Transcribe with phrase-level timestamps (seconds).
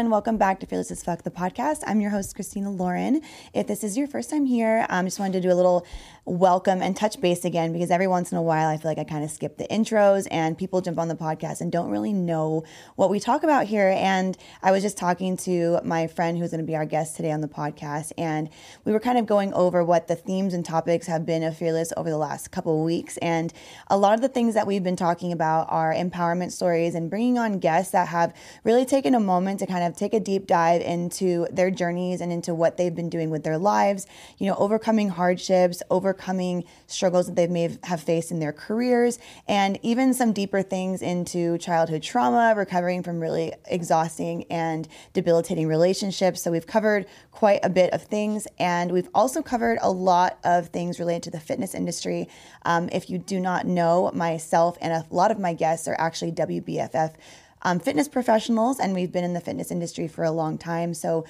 [0.00, 1.82] Everyone, welcome back to Fearless as Fuck, the podcast.
[1.86, 3.20] I'm your host, Christina Lauren.
[3.52, 5.86] If this is your first time here, I um, just wanted to do a little
[6.24, 9.04] welcome and touch base again because every once in a while I feel like I
[9.04, 12.64] kind of skip the intros and people jump on the podcast and don't really know
[12.96, 13.92] what we talk about here.
[13.96, 17.32] And I was just talking to my friend who's going to be our guest today
[17.32, 18.48] on the podcast, and
[18.86, 21.92] we were kind of going over what the themes and topics have been of Fearless
[21.96, 23.18] over the last couple of weeks.
[23.18, 23.52] And
[23.88, 27.38] a lot of the things that we've been talking about are empowerment stories and bringing
[27.38, 30.82] on guests that have really taken a moment to kind of take a deep dive
[30.82, 34.06] into their journeys and into what they've been doing with their lives,
[34.38, 39.18] you know, overcoming hardships, overcoming overcoming struggles that they may have faced in their careers,
[39.46, 46.42] and even some deeper things into childhood trauma, recovering from really exhausting and debilitating relationships.
[46.42, 50.68] So we've covered quite a bit of things, and we've also covered a lot of
[50.68, 52.28] things related to the fitness industry.
[52.64, 56.32] Um, if you do not know, myself and a lot of my guests are actually
[56.32, 57.14] WBFF.
[57.62, 60.94] Um, fitness professionals, and we've been in the fitness industry for a long time.
[60.94, 61.24] So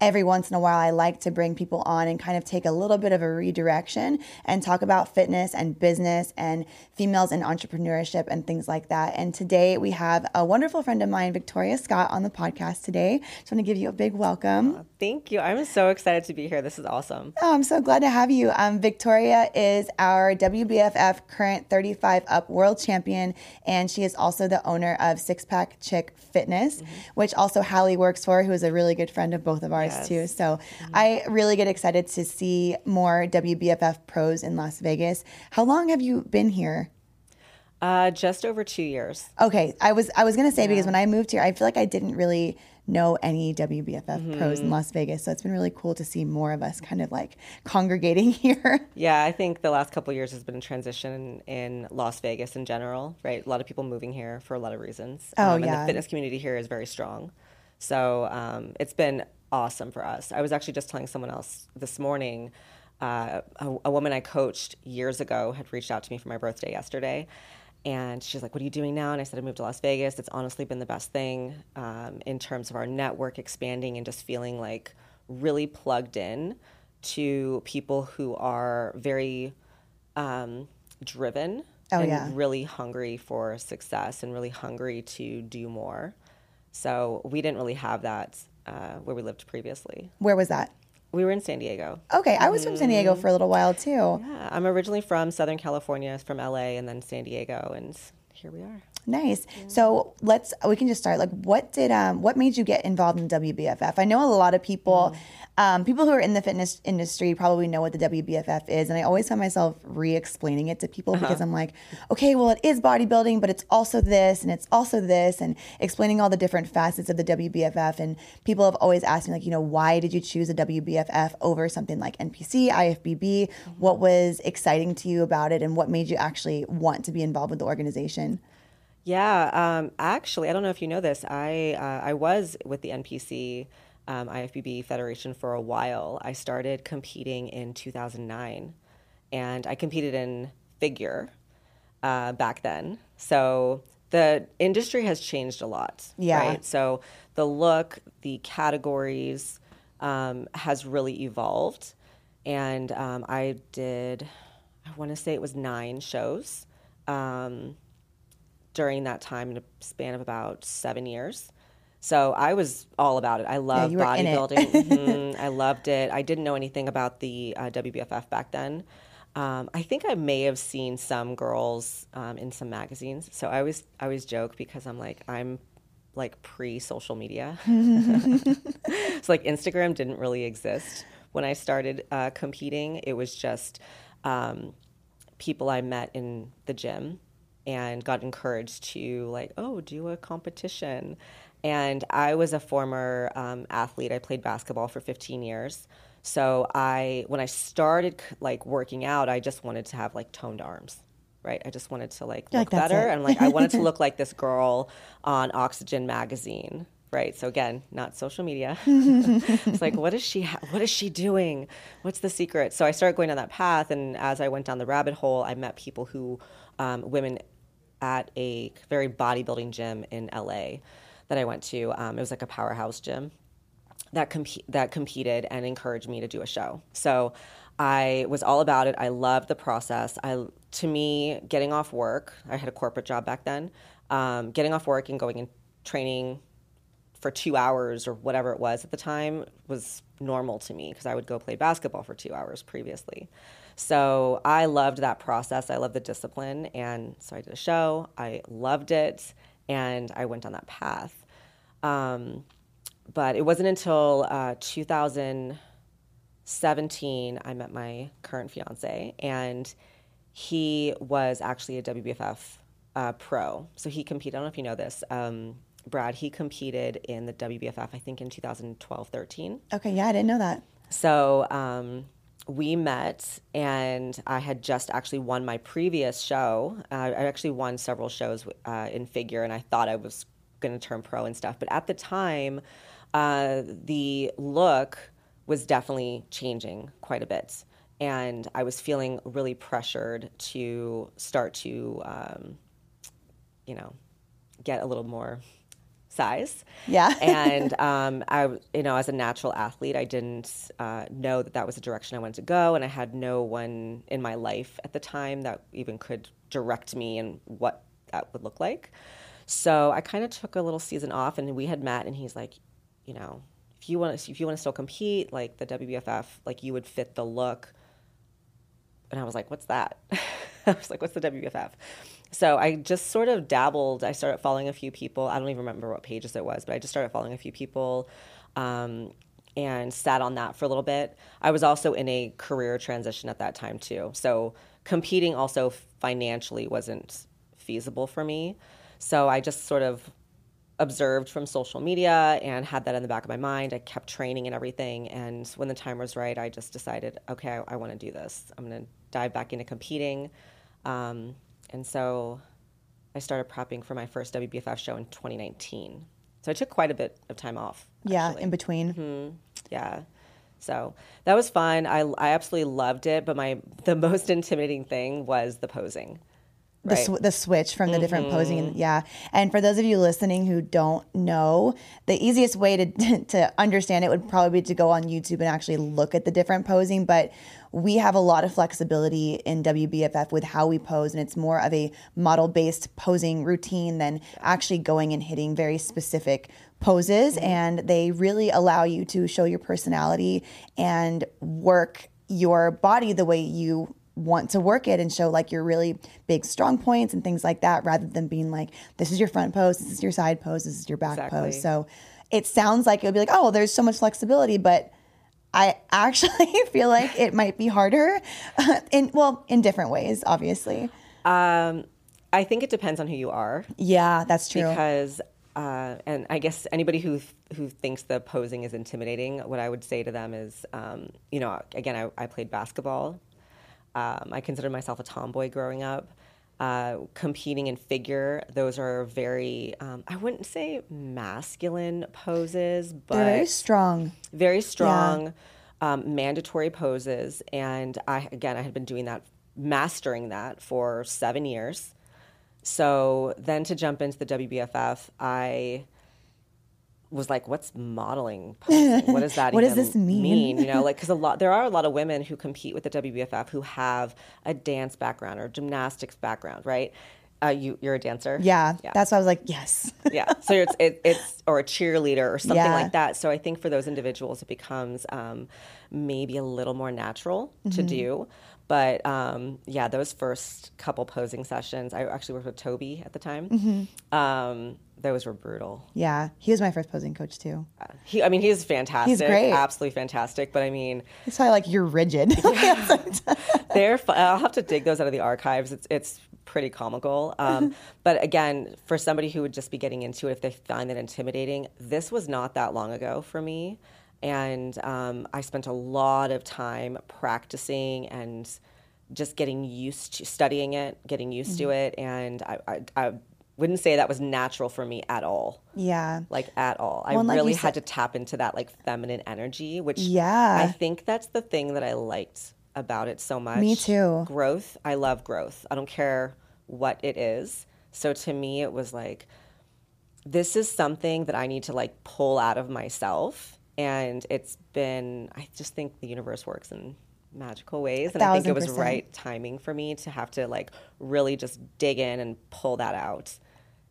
[0.00, 2.66] every once in a while, I like to bring people on and kind of take
[2.66, 7.42] a little bit of a redirection and talk about fitness and business and females and
[7.42, 9.14] entrepreneurship and things like that.
[9.16, 13.20] And today we have a wonderful friend of mine, Victoria Scott, on the podcast today.
[13.40, 14.76] Just want to give you a big welcome.
[14.76, 15.40] Oh, thank you.
[15.40, 16.60] I'm so excited to be here.
[16.60, 17.32] This is awesome.
[17.40, 18.50] Oh, I'm so glad to have you.
[18.54, 23.34] Um, Victoria is our WBFF current 35 Up World Champion,
[23.66, 26.92] and she is also the owner of Six Pack Chick Fitness, mm-hmm.
[27.14, 29.85] which also Hallie works for, who is a really good friend of both of ours
[29.92, 30.08] yes.
[30.08, 30.26] too.
[30.26, 30.90] So mm-hmm.
[30.94, 35.24] I really get excited to see more WBFF pros in Las Vegas.
[35.50, 36.90] How long have you been here?
[37.82, 39.28] Uh, just over two years.
[39.40, 40.68] Okay, I was I was gonna say yeah.
[40.68, 42.56] because when I moved here, I feel like I didn't really
[42.86, 44.38] know any WBFF mm-hmm.
[44.38, 47.02] pros in Las Vegas, so it's been really cool to see more of us kind
[47.02, 48.88] of like congregating here.
[48.94, 52.64] Yeah, I think the last couple years has been a transition in Las Vegas in
[52.64, 53.14] general.
[53.22, 55.34] Right, a lot of people moving here for a lot of reasons.
[55.36, 57.30] Oh um, yeah, and the fitness community here is very strong.
[57.78, 60.32] So um, it's been awesome for us.
[60.32, 62.52] I was actually just telling someone else this morning.
[63.00, 66.38] Uh, a, a, woman I coached years ago had reached out to me for my
[66.38, 67.26] birthday yesterday.
[67.84, 69.12] And she's like, What are you doing now?
[69.12, 70.18] And I said, I moved to Las Vegas.
[70.18, 74.24] It's honestly been the best thing um, in terms of our network expanding and just
[74.24, 74.94] feeling like
[75.28, 76.56] really plugged in
[77.02, 79.52] to people who are very
[80.16, 80.66] um,
[81.04, 81.62] driven
[81.92, 82.30] oh, and yeah.
[82.32, 86.14] really hungry for success and really hungry to do more.
[86.72, 90.10] So we didn't really have that uh, where we lived previously.
[90.18, 90.72] Where was that?
[91.12, 92.00] We were in San Diego.
[92.12, 93.90] Okay, I was from San Diego for a little while too.
[93.90, 97.96] Yeah, I'm originally from Southern California, from LA, and then San Diego, and
[98.34, 98.82] here we are.
[99.08, 99.46] Nice.
[99.56, 99.68] Yeah.
[99.68, 101.20] So let's we can just start.
[101.20, 103.94] Like, what did um what made you get involved in WBFF?
[103.98, 105.62] I know a lot of people, mm.
[105.62, 108.98] um, people who are in the fitness industry probably know what the WBFF is, and
[108.98, 111.24] I always find myself re-explaining it to people uh-huh.
[111.24, 111.72] because I'm like,
[112.10, 116.20] okay, well, it is bodybuilding, but it's also this and it's also this, and explaining
[116.20, 118.00] all the different facets of the WBFF.
[118.00, 121.34] And people have always asked me like, you know, why did you choose a WBFF
[121.40, 123.20] over something like NPC, IFBB?
[123.20, 123.70] Mm-hmm.
[123.78, 127.22] What was exciting to you about it, and what made you actually want to be
[127.22, 128.40] involved with the organization?
[129.06, 131.24] Yeah, um, actually, I don't know if you know this.
[131.24, 133.68] I uh, I was with the NPC
[134.08, 136.18] um, IFBB Federation for a while.
[136.22, 138.74] I started competing in 2009,
[139.30, 140.50] and I competed in
[140.80, 141.30] figure
[142.02, 142.98] uh, back then.
[143.16, 146.04] So the industry has changed a lot.
[146.18, 146.40] Yeah.
[146.40, 146.64] Right?
[146.64, 147.00] So
[147.36, 149.60] the look, the categories
[150.00, 151.94] um, has really evolved,
[152.44, 154.26] and um, I did.
[154.84, 156.66] I want to say it was nine shows.
[157.06, 157.76] Um,
[158.76, 161.50] during that time in a span of about seven years.
[162.00, 163.46] So I was all about it.
[163.48, 164.70] I love yeah, bodybuilding.
[164.72, 165.40] mm-hmm.
[165.40, 166.12] I loved it.
[166.12, 168.84] I didn't know anything about the uh, WBFF back then.
[169.34, 173.30] Um, I think I may have seen some girls um, in some magazines.
[173.32, 175.58] So I always I always joke because I'm like I'm
[176.14, 177.58] like pre social media.
[177.64, 182.96] so like Instagram didn't really exist when I started uh, competing.
[182.98, 183.80] It was just
[184.22, 184.74] um,
[185.38, 187.20] people I met in the gym
[187.66, 191.16] and got encouraged to like oh do a competition.
[191.64, 194.12] And i was a former um, athlete.
[194.12, 195.86] I played basketball for 15 years.
[196.22, 200.60] So i when i started like working out i just wanted to have like toned
[200.60, 201.02] arms
[201.46, 201.62] right?
[201.64, 204.16] I just wanted to like look like better and like i wanted to look like
[204.16, 204.90] this girl
[205.24, 207.36] on oxygen magazine right?
[207.36, 208.76] So again not social media.
[208.86, 211.68] It's like what is she ha- what is she doing?
[212.02, 212.72] What's the secret?
[212.72, 215.42] So i started going down that path and as i went down the rabbit hole
[215.44, 216.40] i met people who
[216.78, 217.38] um, women
[218.00, 220.78] at a very bodybuilding gym in LA
[221.28, 221.92] that I went to.
[221.96, 223.30] Um, it was like a powerhouse gym
[224.12, 226.82] that comp- that competed and encouraged me to do a show.
[226.92, 227.32] So
[227.78, 228.94] I was all about it.
[228.98, 230.18] I loved the process.
[230.22, 233.70] I to me, getting off work, I had a corporate job back then.
[234.10, 235.48] Um, getting off work and going and
[235.84, 236.40] training
[237.20, 241.06] for two hours or whatever it was at the time was normal to me because
[241.06, 243.28] I would go play basketball for two hours previously.
[243.76, 245.70] So I loved that process.
[245.70, 246.66] I loved the discipline.
[246.66, 248.08] And so I did a show.
[248.16, 249.34] I loved it.
[249.68, 251.24] And I went on that path.
[251.82, 252.44] Um,
[253.12, 259.14] but it wasn't until uh, 2017 I met my current fiance.
[259.18, 259.72] And
[260.32, 262.38] he was actually a WBFF
[262.96, 263.68] uh, pro.
[263.76, 264.34] So he competed.
[264.34, 265.04] I don't know if you know this.
[265.10, 265.56] Um,
[265.86, 269.60] Brad, he competed in the WBFF, I think in 2012 13.
[269.72, 270.62] Okay, yeah, I didn't know that.
[270.90, 272.06] So um,
[272.46, 276.78] we met, and I had just actually won my previous show.
[276.90, 280.26] Uh, I actually won several shows uh, in figure, and I thought I was
[280.60, 281.58] going to turn pro and stuff.
[281.58, 282.60] But at the time,
[283.14, 284.98] uh, the look
[285.46, 287.64] was definitely changing quite a bit.
[288.00, 292.58] And I was feeling really pressured to start to, um,
[293.66, 293.94] you know,
[294.64, 295.40] get a little more
[296.16, 296.64] size.
[296.86, 297.14] Yeah.
[297.20, 301.66] and um, I, you know, as a natural athlete, I didn't uh, know that that
[301.66, 304.80] was the direction I wanted to go, and I had no one in my life
[304.82, 308.90] at the time that even could direct me in what that would look like.
[309.46, 312.34] So I kind of took a little season off, and we had met, and he's
[312.34, 312.54] like,
[313.04, 313.42] you know,
[313.80, 316.72] if you want to, if you want to still compete, like the WBFF, like you
[316.72, 317.72] would fit the look.
[319.10, 319.98] And I was like, what's that?
[320.66, 321.70] I was like, what's the WBFF?
[322.30, 324.04] So I just sort of dabbled.
[324.04, 325.26] I started following a few people.
[325.26, 327.52] I don't even remember what pages it was, but I just started following a few
[327.52, 328.08] people
[328.56, 329.12] um,
[329.56, 331.16] and sat on that for a little bit.
[331.40, 334.10] I was also in a career transition at that time too.
[334.12, 335.70] So competing also
[336.00, 337.26] financially wasn't
[337.56, 338.56] feasible for me.
[338.98, 340.10] So I just sort of
[340.78, 343.72] observed from social media and had that in the back of my mind.
[343.72, 345.08] I kept training and everything.
[345.08, 348.12] And when the time was right, I just decided, okay, I, I want to do
[348.12, 348.52] this.
[348.58, 350.30] I'm going to dive back into competing.
[350.84, 351.34] Um,
[351.70, 352.40] and so
[353.14, 356.04] I started prepping for my first WBFF show in 2019.
[356.42, 357.86] So I took quite a bit of time off.
[358.04, 358.94] Yeah, in between.
[358.94, 359.36] Mm-hmm.
[359.70, 360.02] Yeah.
[360.58, 361.86] So that was fun.
[361.86, 363.24] I, I absolutely loved it.
[363.24, 366.18] But my the most intimidating thing was the posing.
[366.86, 367.04] The, Right.
[367.04, 368.78] sw- the switch from the different posing mm-hmm.
[368.78, 369.02] yeah
[369.32, 371.74] and for those of you listening who don't know
[372.06, 375.44] the easiest way to to understand it would probably be to go on youtube and
[375.44, 377.32] actually look at the different posing but
[377.76, 381.60] we have a lot of flexibility in WBFF with how we pose, and it's more
[381.60, 386.48] of a model based posing routine than actually going and hitting very specific
[386.80, 387.36] poses.
[387.36, 387.44] Mm-hmm.
[387.44, 390.42] And they really allow you to show your personality
[390.78, 395.62] and work your body the way you want to work it and show like your
[395.62, 399.28] really big strong points and things like that rather than being like this is your
[399.28, 401.38] front pose this is your side pose this is your back Exactly.
[401.38, 401.86] pose so
[402.30, 404.90] it sounds like it would be like oh there's so much flexibility but
[405.52, 408.18] I actually feel like it might be harder
[408.90, 410.88] in well in different ways obviously
[411.26, 411.84] Um,
[412.32, 413.64] I think it depends on who you are.
[413.76, 415.20] yeah that's true because
[415.54, 417.20] uh, and I guess anybody who
[417.54, 421.40] who thinks the posing is intimidating, what I would say to them is, um, you
[421.40, 423.18] know, again, I, I played basketball.
[423.96, 426.12] Um, I considered myself a tomboy growing up.
[426.60, 433.24] Uh, competing in figure, those are very, um, I wouldn't say masculine poses, but they're
[433.24, 435.34] very strong very strong,
[435.82, 437.42] um, mandatory poses.
[437.52, 439.22] And I, again, I had been doing that,
[439.54, 441.94] mastering that for seven years.
[442.62, 445.84] So then to jump into the WBFF, I
[447.10, 449.12] was like, "What's modeling posing?
[449.12, 451.52] What does that What does even this mean?" You know, like because a lot there
[451.52, 455.40] are a lot of women who compete with the WBFF who have a dance background
[455.40, 456.92] or gymnastics background, right?
[457.42, 460.54] Uh, you you're a dancer, yeah, yeah that's why I was like yes yeah so
[460.54, 462.72] it's it, it's or a cheerleader or something Yeah.
[462.72, 465.46] like that so i think for those individuals it becomes um,
[465.90, 467.86] maybe a little more natural to Mm-hmm.
[467.86, 468.28] do
[468.68, 473.18] but um, yeah those first couple posing sessions i actually worked with toby at the
[473.18, 473.48] time.
[473.48, 474.16] Mm-hmm.
[474.18, 475.84] um, those were brutal.
[475.94, 477.66] Yeah he was my first posing coach too.
[477.80, 479.10] Uh, he, i mean he's fantastic.
[479.10, 479.52] He's great.
[479.52, 480.52] absolutely fantastic.
[480.52, 482.30] But i mean it's probably like you're rigid.
[483.74, 485.72] They're fu- I'll have to dig those out of the archives.
[485.72, 487.34] It's it's pretty comical.
[487.38, 490.88] Um, but again, for somebody who would just be getting into it, if they find
[490.88, 493.78] that intimidating, this was not that long ago for me,
[494.26, 498.48] and um, I spent a lot of time practicing and
[499.12, 503.12] just getting used to studying it, getting used to it, and I, I, I
[503.56, 507.02] wouldn't say that was natural for me at all yeah like at all.
[507.06, 509.98] I Well, and like really said- had to tap into that like feminine energy, which
[509.98, 510.58] Yeah.
[510.62, 513.58] I think that's the thing that I liked about it so much.
[513.58, 514.24] Me too.
[514.26, 514.76] Growth.
[514.84, 515.64] I love growth.
[515.70, 516.34] I don't care
[516.66, 517.64] what it is.
[517.92, 519.26] So to me, it was like
[520.26, 525.28] this is something that I need to like pull out of myself, and it's been.
[525.36, 526.96] I just think the universe works in
[527.32, 528.80] magical ways, and I think it was percent.
[528.80, 532.94] right timing for me to have to like really just dig in and pull that
[532.94, 533.36] out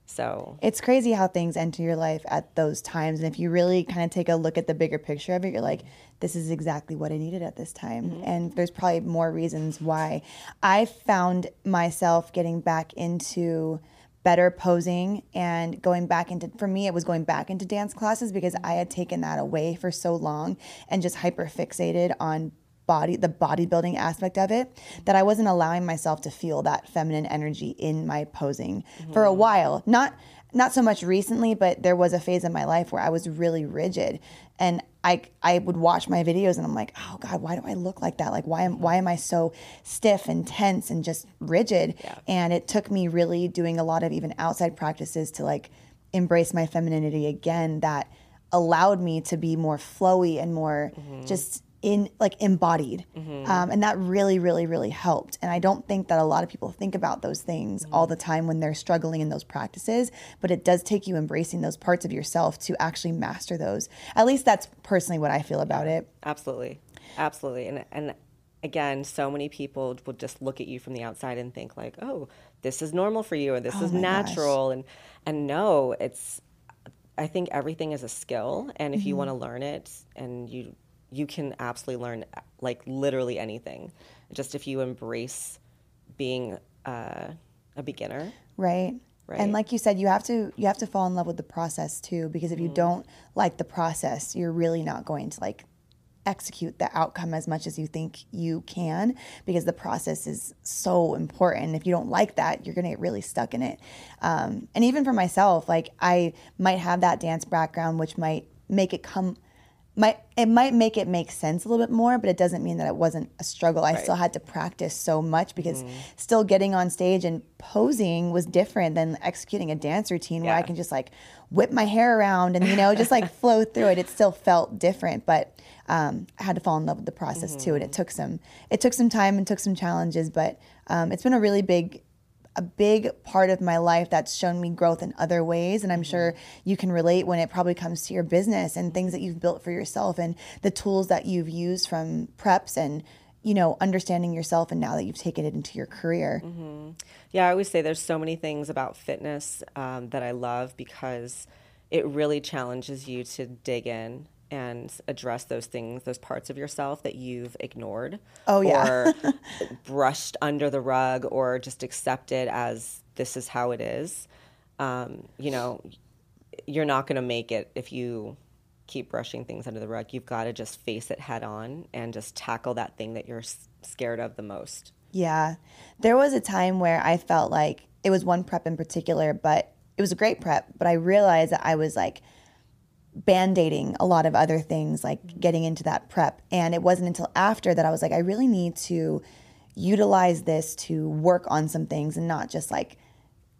[0.07, 3.19] So It's crazy how things enter your life at those times.
[3.19, 5.51] And if you really kind of take a look at the bigger picture of it,
[5.51, 5.81] you're like,
[6.19, 8.11] this is exactly what I needed at this time.
[8.11, 8.23] Mm-hmm.
[8.23, 10.21] And there's probably more reasons why.
[10.61, 13.79] I found myself getting back into
[14.25, 18.31] better posing and going back into for me it was going back into dance classes
[18.31, 20.57] because I had taken that away for so long
[20.89, 22.51] and just hyper fixated on
[22.87, 27.27] body the bodybuilding aspect of it that I wasn't allowing myself to feel that feminine
[27.27, 29.37] energy in my posing for a mm-hmm.
[29.37, 29.83] while.
[29.85, 30.15] Not
[30.53, 33.29] not so much recently, but there was a phase in my life where I was
[33.29, 34.19] really rigid
[34.57, 37.75] and I I would watch my videos and I'm like, "Oh god, why do I
[37.75, 38.31] look like that?
[38.31, 41.93] Like why am why am I so stiff and tense and just rigid?"
[42.27, 45.69] And it took me really doing a lot of even outside practices to like
[46.11, 48.11] embrace my femininity again that
[48.51, 51.25] allowed me to be more flowy and more mm-hmm.
[51.25, 53.05] just in like embodied.
[53.53, 55.37] Um, and that really really really helped.
[55.41, 58.15] And i don't think that a lot of people think about those things all the
[58.15, 60.11] time when they're struggling in those practices
[60.41, 63.87] but it does take you embracing those parts of yourself to actually master those.
[64.15, 66.01] At least that's personally what i feel about it.
[66.23, 66.79] Absolutely,
[67.17, 68.15] absolutely, and and
[68.63, 71.95] again, so many people will just look at you from the outside and think like,
[72.01, 72.27] "Oh,
[72.63, 74.01] this is normal for you," or "This is Oh gosh.
[74.01, 74.83] natural," and
[75.27, 76.41] and no, it's.
[77.17, 79.09] I think everything is a skill, and if Mm-hmm.
[79.09, 80.75] you want to learn it, and you
[81.15, 82.25] you can absolutely learn
[82.61, 83.91] like literally anything,
[84.33, 85.59] just if you embrace
[86.17, 87.27] being uh,
[87.75, 88.31] a beginner.
[88.57, 88.95] right
[89.27, 89.39] Right.
[89.39, 91.41] and like you said you have to you have to fall in love with the
[91.41, 95.65] process too because if you don't like the process you're really not going to like
[96.27, 99.15] execute the outcome as much as you think you can
[99.47, 102.99] because the process is so important if you don't like that you're going to get
[102.99, 103.79] really stuck in it
[104.21, 108.93] um, and even for myself like i might have that dance background which might make
[108.93, 109.35] it come
[109.95, 112.77] might it might make it make sense a little bit more, but it doesn't mean
[112.77, 113.85] that it wasn't a struggle.
[113.85, 115.83] I still had to practice so much because
[116.17, 120.61] still getting on stage and posing was different than executing a dance routine where I
[120.61, 121.11] can just like
[121.49, 123.97] whip my hair around and you know just like flow through it.
[123.97, 127.55] It still felt different, but um, I had to fall in love with the process
[127.55, 131.11] too, and it took some it took some time and took some challenges, but um,
[131.11, 132.01] it's been a really big
[132.55, 136.03] a big part of my life that's shown me growth in other ways and i'm
[136.03, 136.33] sure
[136.63, 139.63] you can relate when it probably comes to your business and things that you've built
[139.63, 143.03] for yourself and the tools that you've used from preps and
[143.45, 146.41] you know understanding yourself and now that you've taken it into your career.
[147.31, 151.45] Yeah, I always say there's so many things about fitness um, that I love because
[151.91, 157.03] it really challenges you to dig in and address those things, those parts of yourself
[157.03, 158.87] that you've ignored Oh, yeah.
[158.87, 159.13] or
[159.85, 164.27] brushed under the rug or just accepted as this is how it is.
[164.79, 165.81] Um, you know,
[166.67, 168.37] you're not going to make it if you
[168.87, 170.07] keep brushing things under the rug.
[170.11, 173.39] You've got to just face it head on and just tackle that thing that you're
[173.39, 174.91] s- scared of the most.
[175.11, 175.55] Yeah.
[175.99, 179.71] There was a time where I felt like it was one prep in particular, but
[179.97, 182.21] it was a great prep, but I realized that I was like
[183.15, 185.39] band-aiding a lot of other things like mm-hmm.
[185.39, 186.41] getting into that prep.
[186.51, 189.21] And it wasn't until after that I was like I really need to
[189.75, 192.97] utilize this to work on some things and not just like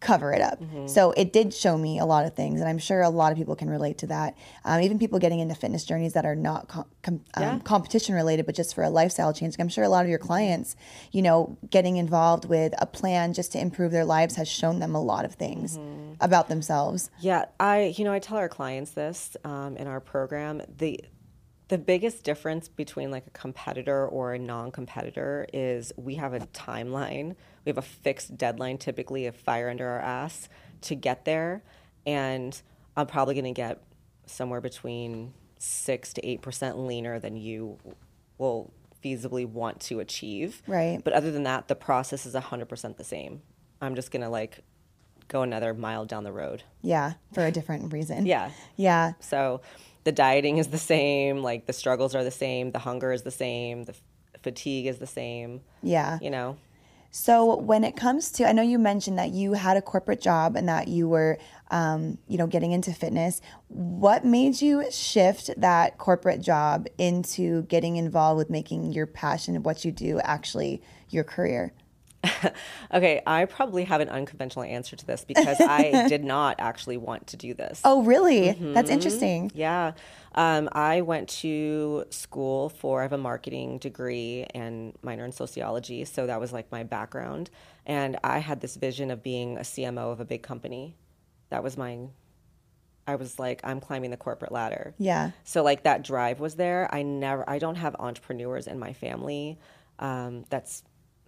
[0.00, 0.60] cover it up.
[0.86, 3.38] So it did show me a lot of things, and I'm sure a lot of
[3.38, 4.36] people can relate to that.
[4.64, 7.58] Um, even people getting into fitness journeys that are not com- com- um, Yeah.
[7.64, 9.56] competition related, but just for a lifestyle change.
[9.58, 10.76] I'm sure a lot of your clients,
[11.12, 14.94] you know, getting involved with a plan just to improve their lives has shown them
[14.94, 15.78] a lot of things
[16.20, 17.10] about themselves.
[17.20, 20.60] Yeah, I you know I tell our clients this um, in our program.
[20.76, 21.00] the
[21.68, 27.34] The biggest difference between like a competitor or a non-competitor is we have a timeline.
[27.66, 30.48] We have a fixed deadline, typically a fire under our ass,
[30.82, 31.64] to get there,
[32.06, 32.58] and
[32.96, 33.82] I'm probably going to get
[34.24, 37.76] somewhere between six to eight percent leaner than you
[38.38, 38.72] will
[39.04, 40.62] feasibly want to achieve.
[40.68, 41.00] Right.
[41.02, 43.42] But other than that, the process is 100% the same.
[43.80, 44.60] I'm just going to like
[45.26, 46.62] go another mile down the road.
[46.82, 48.26] Yeah, for a different reason.
[48.26, 48.50] Yeah.
[48.76, 49.14] Yeah.
[49.18, 49.60] So
[50.04, 53.30] the dieting is the same, like the struggles are the same, the hunger is the
[53.32, 54.02] same, the f-
[54.42, 56.18] fatigue is the same, Yeah.
[56.22, 56.58] you know.
[57.18, 60.54] So when it comes to, I know you mentioned that you had a corporate job
[60.54, 61.38] and that you were,
[61.70, 63.40] um, you know, getting into fitness.
[63.68, 69.64] What made you shift that corporate job into getting involved with making your passion of
[69.64, 71.72] what you do actually your career?
[72.94, 77.26] Okay, I probably have an unconventional answer to this because I did not actually want
[77.28, 77.80] to do this.
[77.84, 78.52] Oh, really?
[78.52, 79.50] That's interesting.
[79.54, 79.92] Yeah.
[80.34, 86.04] Um, I went to school for, I have a marketing degree and minor in sociology.
[86.04, 87.50] So that was like my background.
[87.86, 90.94] And I had this vision of being a CMO of a big company.
[91.48, 91.98] That was my,
[93.06, 94.94] I was like, I'm climbing the corporate ladder.
[94.98, 95.30] Yeah.
[95.44, 96.92] So like that drive was there.
[96.94, 99.58] I never, I don't have entrepreneurs in my family.
[99.98, 100.82] Um, that's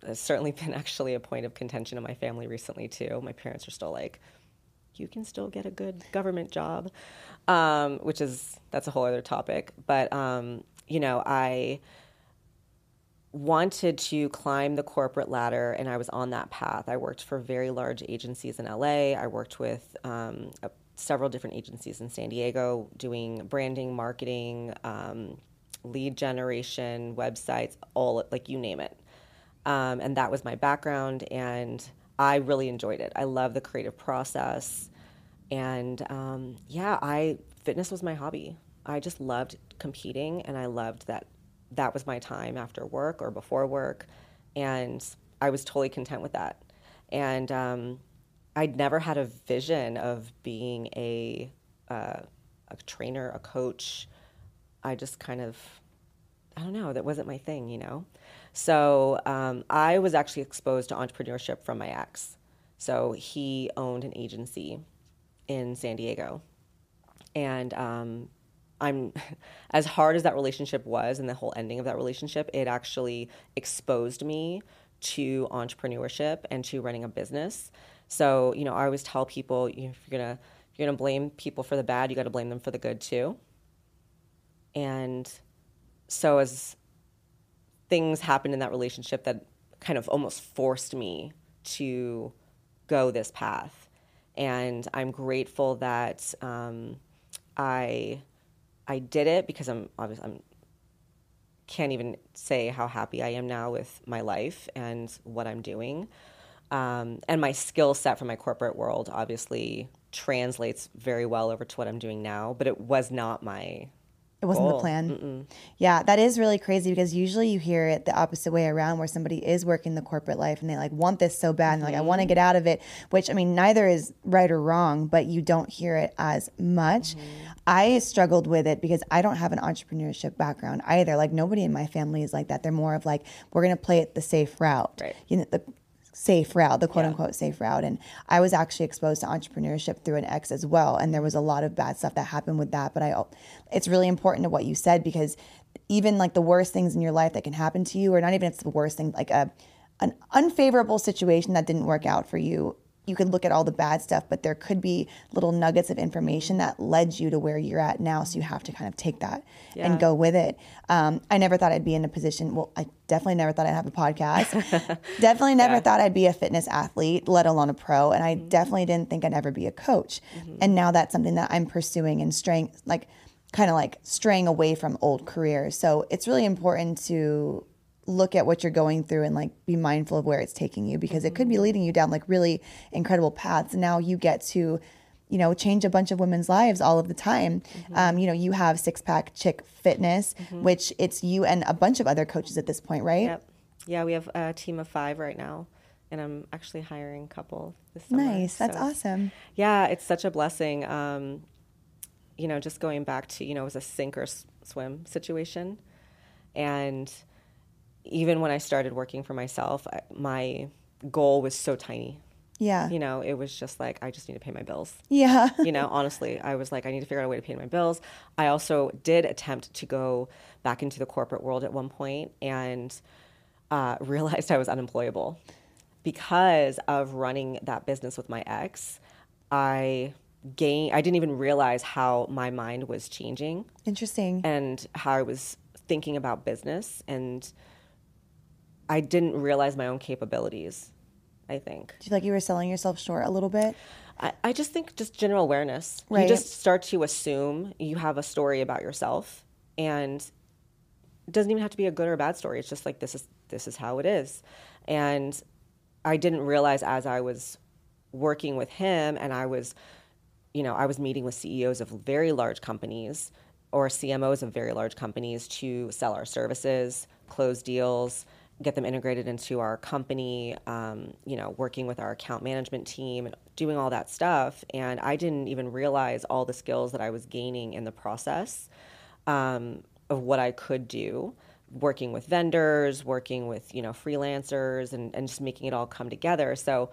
[0.07, 3.21] uh, certainly been actually a point of contention in my family recently too.
[3.23, 4.21] My parents are still like,
[4.95, 6.91] you can still get a good government job,
[7.47, 9.73] um, which is that's a whole other topic.
[9.87, 11.81] But um, you know, I
[13.33, 16.89] wanted to climb the corporate ladder, and I was on that path.
[16.89, 19.13] I worked for very large agencies in LA.
[19.13, 25.39] I worked with um, a, several different agencies in San Diego, doing branding, marketing, um,
[25.85, 28.99] lead generation, websites, all like you name it.
[29.67, 31.87] Um, and that was my background, and
[32.19, 33.13] I really enjoyed it.
[33.15, 34.89] I love the creative process,
[35.51, 38.57] and um, yeah, I fitness was my hobby.
[38.87, 41.27] I just loved competing, and I loved that
[41.73, 44.07] that was my time after work or before work,
[44.57, 45.05] and
[45.41, 46.63] I was totally content with that.
[47.11, 48.01] And um,
[48.57, 51.53] I'd never had a vision of being a
[51.91, 52.21] uh,
[52.69, 54.09] a trainer, a coach.
[54.83, 55.57] I just kind of,
[56.57, 58.05] I don't know, that wasn't my thing, you know.
[58.59, 62.37] So um, I was actually exposed to entrepreneurship from my ex.
[62.77, 64.81] So he owned an agency
[65.47, 66.43] in San Diego,
[67.37, 68.29] and um,
[68.81, 69.13] I'm
[69.71, 73.29] as hard as that relationship was and the whole ending of that relationship, it actually
[73.55, 74.63] exposed me
[75.03, 77.71] to entrepreneurship and to running a business.
[78.09, 80.37] So, you know, I always tell people if you're gonna
[80.73, 82.79] if you're gonna blame people for the bad, you got to blame them for the
[82.79, 83.37] good too.
[84.75, 85.33] And
[86.09, 86.75] so, as
[87.89, 89.47] things happened in that relationship that
[89.81, 91.33] kind of almost forced me
[91.65, 92.33] to
[92.87, 93.89] go this path,
[94.37, 96.97] and I'm grateful that um,
[97.57, 98.23] I
[98.87, 100.43] I did it because I'm obviously I'm
[101.69, 106.09] can't even say how happy I am now with my life and what I'm doing.
[106.71, 111.77] Um, and my skill set from my corporate world obviously translates very well over to
[111.77, 113.89] what I'm doing now, but it was not my
[114.41, 114.77] it wasn't goal.
[114.77, 115.11] the plan.
[115.11, 115.47] Mm-mm.
[115.79, 119.09] Yeah, that is really crazy because usually you hear it the opposite way around where
[119.09, 121.95] somebody is working the corporate life and they like want this so bad and like,
[121.95, 122.29] I want to Mm-hmm.
[122.29, 125.69] get out of it, which I mean, neither is right or wrong, but you don't
[125.69, 127.17] hear it as much.
[127.17, 127.47] Mm-hmm.
[127.67, 131.17] I struggled with it because I don't have an entrepreneurship background either.
[131.17, 132.63] Like, nobody in my family is like that.
[132.63, 135.01] They're more of like, we're going to play it the safe route.
[135.01, 135.17] Right.
[135.27, 135.63] You know, the,
[136.19, 137.11] safe route, the quote Yeah.
[137.11, 137.85] unquote safe route.
[137.85, 140.97] And I was actually exposed to entrepreneurship through an ex as well.
[140.97, 142.93] And there was a lot of bad stuff that happened with that.
[142.93, 143.15] But I,
[143.73, 145.37] it's really important to what you said because
[145.89, 148.35] even like the worst things in your life that can happen to you, or not
[148.35, 149.51] even if it's the worst thing, like a,
[150.01, 152.77] an unfavorable situation that didn't work out for you,
[153.09, 155.99] you could look at all the bad stuff, but there could be little nuggets of
[155.99, 158.23] information that led you to where you're at now.
[158.25, 159.43] So you have to kind of take that
[159.75, 159.87] Yeah.
[159.91, 160.59] and go with it.
[160.89, 162.55] Um, I never thought I'd be in a position.
[162.55, 164.53] Well, I definitely never thought I'd have a podcast.
[165.21, 165.81] definitely never Yeah.
[165.81, 168.13] thought I'd be a fitness athlete, let alone a pro.
[168.13, 170.21] And I definitely didn't think I'd ever be a coach.
[170.61, 173.09] And now that's something that I'm pursuing and straying, like,
[173.53, 175.79] kind of like straying away from old careers.
[175.79, 177.65] So it's really important to
[178.09, 180.99] look at what you're going through and like be mindful of where it's taking you
[180.99, 183.75] because it could be leading you down like really incredible paths.
[183.75, 184.81] Now you get to,
[185.29, 187.63] you know, change a bunch of women's lives all of the time.
[187.95, 192.01] Um, you know, you have Six Pack Chick Fitness, which it's you and a bunch
[192.01, 193.25] of other coaches at this point, right?
[193.25, 193.49] Yep.
[193.87, 195.67] Yeah, we have a team of five right now,
[196.11, 198.25] and I'm actually hiring a couple this summer.
[198.25, 198.57] Nice.
[198.57, 199.33] That's so- awesome.
[199.55, 200.85] Yeah, it's such a blessing.
[200.87, 201.43] Um,
[202.39, 205.05] you know, just going back to you know, it was a sink or s- swim
[205.07, 205.79] situation,
[206.55, 207.13] and
[208.05, 210.69] even when I started working for myself, I, my
[211.11, 212.21] goal was so tiny.
[212.59, 212.91] Yeah.
[212.91, 214.95] You know, it was just like I just need to pay my bills.
[215.09, 215.51] Yeah.
[215.59, 217.55] you know, honestly, I was like, I need to figure out a way to pay
[217.55, 218.01] my bills.
[218.37, 220.29] I also did attempt to go
[220.63, 222.95] back into the corporate world at one point and
[223.71, 225.39] uh, realized I was unemployable
[226.03, 228.99] because of running that business with my ex.
[229.53, 230.15] I
[230.57, 234.41] gained, I didn't even realize how my mind was changing Interesting.
[234.45, 235.57] and how I was
[235.87, 237.03] thinking about business.
[237.07, 237.51] And
[238.89, 240.91] I didn't realize my own capabilities,
[241.49, 241.95] I think.
[241.99, 243.77] Do you feel like you were selling yourself short a little bit?
[244.19, 246.05] I, I just think just general awareness.
[246.09, 246.23] Right.
[246.23, 249.45] You just start to assume you have a story about yourself,
[249.77, 250.21] and
[251.27, 252.59] it doesn't even have to be a good or a bad story.
[252.59, 254.43] It's just like this is this is how it is,
[254.87, 255.41] and
[256.05, 257.59] I didn't realize as I was
[258.13, 259.75] working with him, and I was,
[260.55, 263.31] you know, I was meeting with CEOs of very large companies
[263.71, 268.25] or CMOs of very large companies to sell our services, close deals,
[268.63, 273.27] get them integrated into our company, um, you know, working with our account management team
[273.27, 274.65] and doing all that stuff.
[274.75, 278.69] And I didn't even realize all the skills that I was gaining in the process
[279.27, 281.35] um, of what I could do
[281.71, 286.09] working with vendors, working with, you know, freelancers and, and just making it all come
[286.09, 286.57] together.
[286.57, 286.91] So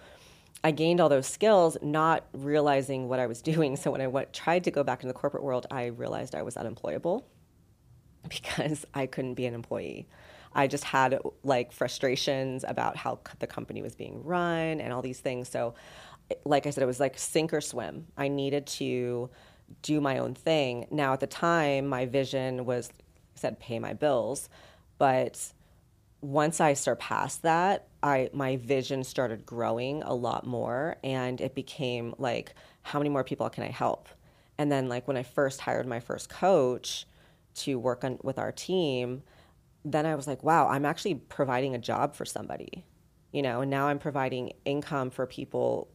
[0.64, 3.76] I gained all those skills, not realizing what I was doing.
[3.76, 6.42] So when I went, tried to go back into the corporate world, I realized I
[6.42, 7.26] was unemployable
[8.30, 10.08] because I couldn't be an employee.
[10.56, 15.20] I just had like frustrations about how the company was being run and all these
[15.20, 15.50] things.
[15.50, 15.76] So
[16.46, 18.08] like I said, it was like sink or swim.
[18.18, 19.30] I needed to
[19.82, 20.88] do my own thing.
[20.92, 22.90] Now, at the time, my vision was,
[23.36, 24.50] said, pay my bills.
[24.98, 25.52] But
[26.22, 32.16] once I surpassed that, I my vision started growing a lot more, and it became
[32.18, 34.08] like, how many more people can I help?
[34.58, 37.06] And then, like when I first hired my first coach
[37.56, 39.24] to work on with our team,
[39.86, 42.86] then I was like, wow, I'm actually providing a job for somebody,
[43.32, 43.62] you know.
[43.62, 45.88] And now I'm providing income for people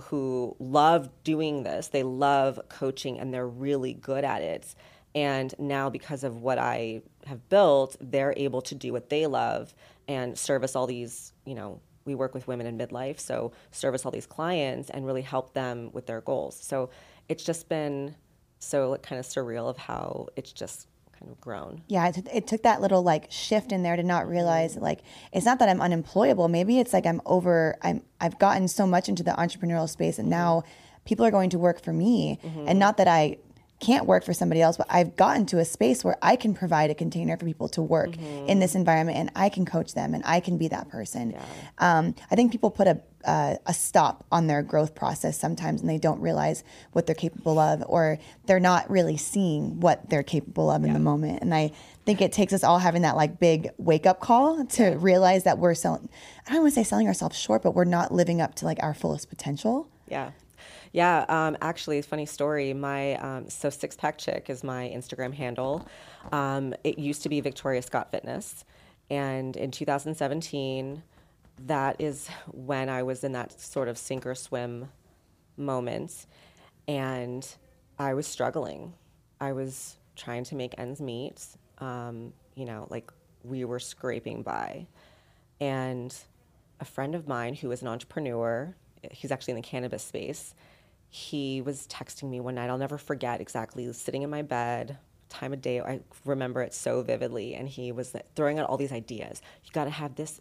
[0.00, 1.88] who love doing this.
[1.88, 4.74] They love coaching, and they're really good at it.
[5.14, 9.74] And now, because of what I have built, they're able to do what they love
[10.08, 14.10] and service all these, you know, we work with women in midlife, so service all
[14.10, 16.58] these clients and really help them with their goals.
[16.60, 16.90] So
[17.28, 18.14] it's just been
[18.58, 20.88] so kind of surreal of how it's just
[21.20, 21.82] kind of grown.
[21.86, 25.00] Yeah, it, it took that little like shift in there to not realize like
[25.32, 26.48] it's not that I'm unemployable.
[26.48, 27.76] Maybe it's like I'm over.
[27.82, 30.64] I'm I've gotten so much into the entrepreneurial space, and now
[31.04, 32.66] people are going to work for me, mm-hmm.
[32.66, 33.38] and not that I
[33.80, 36.90] can't work for somebody else, but I've gotten to a space where I can provide
[36.90, 38.16] a container for people to work
[38.46, 41.34] in this environment and I can coach them and I can be that person.
[41.78, 45.88] Um, I think people put a, uh, a stop on their growth process sometimes and
[45.88, 46.62] they don't realize
[46.92, 51.00] what they're capable of or they're not really seeing what they're capable of in the
[51.00, 51.40] moment.
[51.40, 51.72] And I
[52.04, 55.58] think it takes us all having that like big wake up call to realize that
[55.58, 56.08] we're selling,
[56.46, 58.82] I don't want to say selling ourselves short, but we're not living up to like
[58.82, 59.88] our fullest potential.
[60.06, 60.32] Yeah.
[60.92, 62.74] Yeah, um, actually, funny story.
[62.74, 65.86] My um, so six pack chick is my Instagram handle.
[66.32, 68.64] Um, it used to be Victoria Scott Fitness,
[69.08, 71.02] and in 2017,
[71.66, 74.88] that is when I was in that sort of sink or swim
[75.56, 76.26] moment,
[76.88, 77.46] and
[77.98, 78.94] I was struggling.
[79.40, 81.46] I was trying to make ends meet.
[81.78, 83.12] Um, you know, like
[83.44, 84.88] we were scraping by,
[85.60, 86.12] and
[86.80, 88.74] a friend of mine who is an entrepreneur,
[89.12, 90.52] he's actually in the cannabis space
[91.12, 92.70] he was texting me one night.
[92.70, 94.96] I'll never forget exactly He was sitting in my bed,
[95.28, 95.80] time of day.
[95.80, 97.56] I remember it so vividly.
[97.56, 99.42] And he was throwing out all these ideas.
[99.64, 100.40] You got to have this,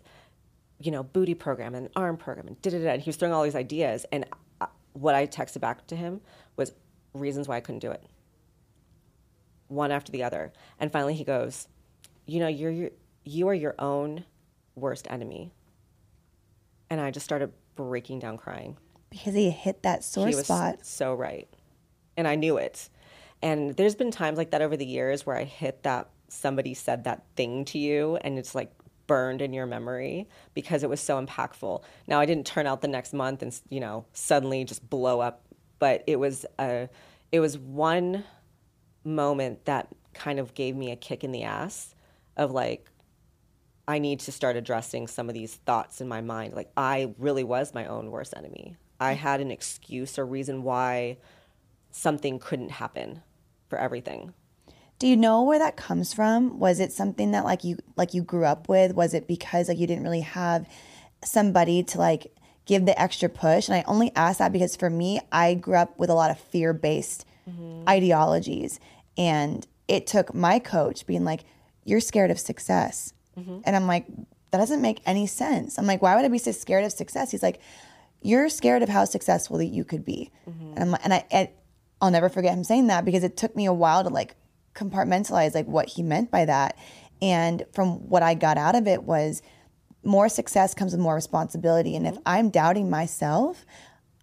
[0.80, 2.90] you know, booty program and arm program and da da da.
[2.92, 4.06] And he was throwing all these ideas.
[4.12, 4.26] And
[4.62, 6.22] uh, what I texted back to him
[6.56, 6.72] was
[7.16, 8.04] reasons why I couldn't do it,
[9.70, 10.54] one after the other.
[10.80, 11.68] And finally, he goes,
[12.28, 12.90] "You know, you're your,
[13.24, 14.24] you are your own
[14.76, 15.52] worst enemy."
[16.92, 18.78] And I just started breaking down crying
[19.10, 20.86] because he hit that sore he was spot.
[20.86, 21.48] So right.
[22.18, 22.90] And I knew it.
[23.42, 27.06] And there's been times like that over the years where I hit that somebody said
[27.06, 28.72] that thing to you and it's like
[29.08, 31.82] burned in your memory because it was so impactful.
[32.08, 35.44] Now I didn't turn out the next month and you know suddenly just blow up,
[35.80, 36.90] but it was a
[37.32, 38.24] it was one
[39.04, 41.96] moment that kind of gave me a kick in the ass
[42.38, 42.90] of like
[43.88, 46.54] I need to start addressing some of these thoughts in my mind.
[46.54, 48.78] Like I really was my own worst enemy.
[49.00, 51.18] I had an excuse or reason why
[51.92, 53.22] something couldn't happen
[53.68, 54.34] for everything.
[54.98, 56.60] Do you know where that comes from?
[56.60, 58.94] Was it something that like you like you grew up with?
[58.94, 60.68] Was it because like you didn't really have
[61.24, 62.34] somebody to like
[62.66, 63.70] give the extra push?
[63.70, 66.40] And I only ask that because for me, I grew up with a lot of
[66.40, 67.88] fear-based mm-hmm.
[67.88, 68.80] ideologies
[69.18, 71.46] and it took my coach being like,
[71.86, 73.60] "You're scared of success." Mm-hmm.
[73.64, 74.06] And I'm like,
[74.52, 77.32] "That doesn't make any sense." I'm like, "Why would I be so scared of success?"
[77.32, 77.62] He's like,
[78.22, 80.32] you're scared of how successful that you could be.
[80.50, 80.74] Mm-hmm.
[80.76, 81.50] And, and I, and
[82.02, 84.36] I'll never forget him saying that because it took me a while to like
[84.74, 86.78] compartmentalize like what he meant by that.
[87.22, 89.42] And from what I got out of it was
[90.04, 91.96] more success comes with more responsibility.
[91.96, 92.16] And mm-hmm.
[92.16, 93.66] if I'm doubting myself,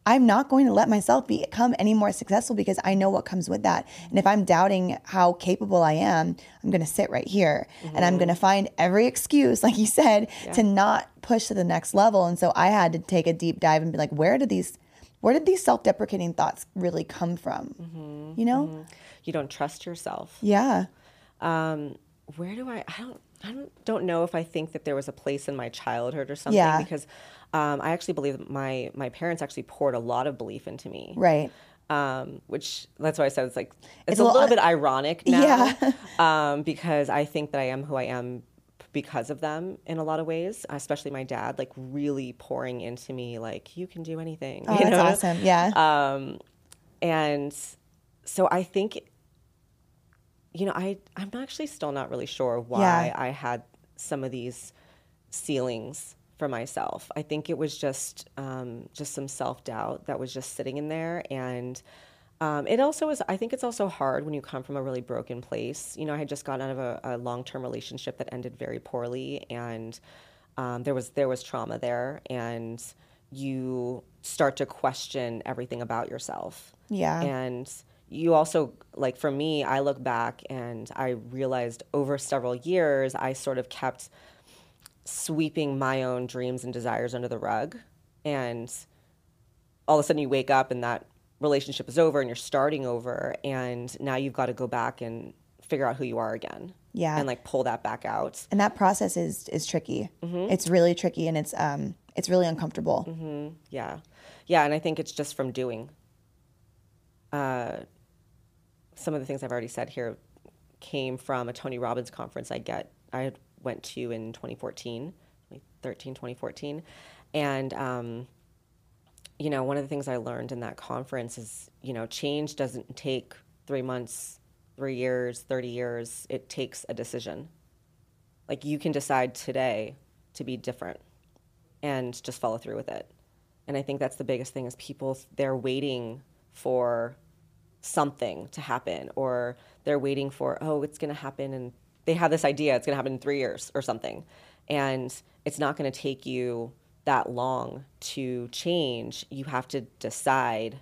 [0.06, 3.50] I'm not going to let myself become any more successful because I know what comes
[3.50, 3.88] with that.
[4.08, 7.96] And if I'm doubting how capable I am, I'm going to sit right here mm-hmm.
[7.96, 10.52] and I'm going to find every excuse, like you said, yeah.
[10.52, 12.24] to not push to the next level.
[12.26, 14.78] And so I had to take a deep dive and be like, where did these
[15.20, 17.74] where did these self-deprecating thoughts really come from?
[17.80, 18.38] Mm-hmm.
[18.38, 18.82] You know, mm-hmm.
[19.24, 20.38] you don't trust yourself.
[20.40, 20.84] Yeah.
[21.40, 21.96] Um,
[22.36, 22.84] where do I?
[22.86, 23.20] I don't.
[23.44, 26.30] I don't, don't know if I think that there was a place in my childhood
[26.30, 26.78] or something yeah.
[26.78, 27.06] because
[27.56, 30.88] um, I actually believe that my my parents actually poured a lot of belief into
[30.88, 31.14] me.
[31.16, 31.50] Right.
[31.88, 35.22] Um, which that's why I said it's like it's, it's a, little, little bit ironic
[35.26, 35.72] now.
[35.80, 35.92] Yeah.
[36.18, 38.42] um, because I think that I am who I am
[38.92, 43.12] because of them in a lot of ways, especially my dad, like really pouring into
[43.12, 44.64] me, like you can do anything.
[44.68, 45.02] Oh, you that's know?
[45.30, 45.44] awesome.
[45.44, 45.70] Yeah.
[45.76, 46.40] Um,
[47.00, 47.54] and
[48.24, 48.98] so I think,
[50.52, 53.14] you know, I I'm actually still not really sure why yeah.
[53.16, 53.62] I had
[53.96, 54.72] some of these
[55.30, 57.10] ceilings for myself.
[57.16, 60.88] I think it was just um, just some self doubt that was just sitting in
[60.88, 61.80] there, and
[62.40, 63.22] um, it also is.
[63.28, 65.96] I think it's also hard when you come from a really broken place.
[65.96, 68.58] You know, I had just gotten out of a, a long term relationship that ended
[68.58, 69.98] very poorly, and
[70.56, 72.82] um, there was there was trauma there, and
[73.30, 76.72] you start to question everything about yourself.
[76.88, 77.20] Yeah.
[77.20, 77.72] And
[78.08, 83.32] you also, like for me, I look back and I realized over several years, I
[83.32, 84.10] sort of kept
[85.06, 87.76] sweeping my own dreams and desires under the rug.
[88.24, 88.72] And
[89.88, 91.06] all of a sudden you wake up and that
[91.40, 93.34] relationship is over and you're starting over.
[93.44, 96.72] And now you've got to go back and figure out who you are again.
[96.92, 97.16] Yeah.
[97.16, 98.46] And like pull that back out.
[98.50, 100.10] and that process is is tricky.
[100.22, 100.50] Mm-hmm.
[100.50, 103.02] It's really tricky and it's um it's really uncomfortable.
[103.02, 103.48] Hmm.
[103.70, 103.98] Yeah.
[104.46, 104.64] Yeah.
[104.64, 105.90] And I think it's just from doing.
[107.32, 107.80] Uh,
[108.94, 110.16] some of the things I've already said here
[110.80, 115.12] came from a Tony Robbins conference I get I went to in 2014,
[115.50, 116.82] 2013, 2014.
[117.34, 118.26] And, um,
[119.38, 122.56] you know, one of the things I learned in that conference is, you know, change
[122.56, 123.34] doesn't take
[123.66, 124.40] three months,
[124.76, 126.26] three years, 30 years.
[126.30, 127.48] It takes a decision.
[128.48, 129.96] Like you can decide today
[130.34, 131.00] to be different
[131.82, 133.10] and just follow through with it.
[133.66, 137.16] And I think that's the biggest thing is people they're waiting for
[137.80, 141.72] something to happen or they're waiting for oh it's going to happen and
[142.06, 144.24] they have this idea it's going to happen in 3 years or something.
[144.68, 145.14] And
[145.44, 146.72] it's not going to take you
[147.04, 149.26] that long to change.
[149.30, 150.80] You have to decide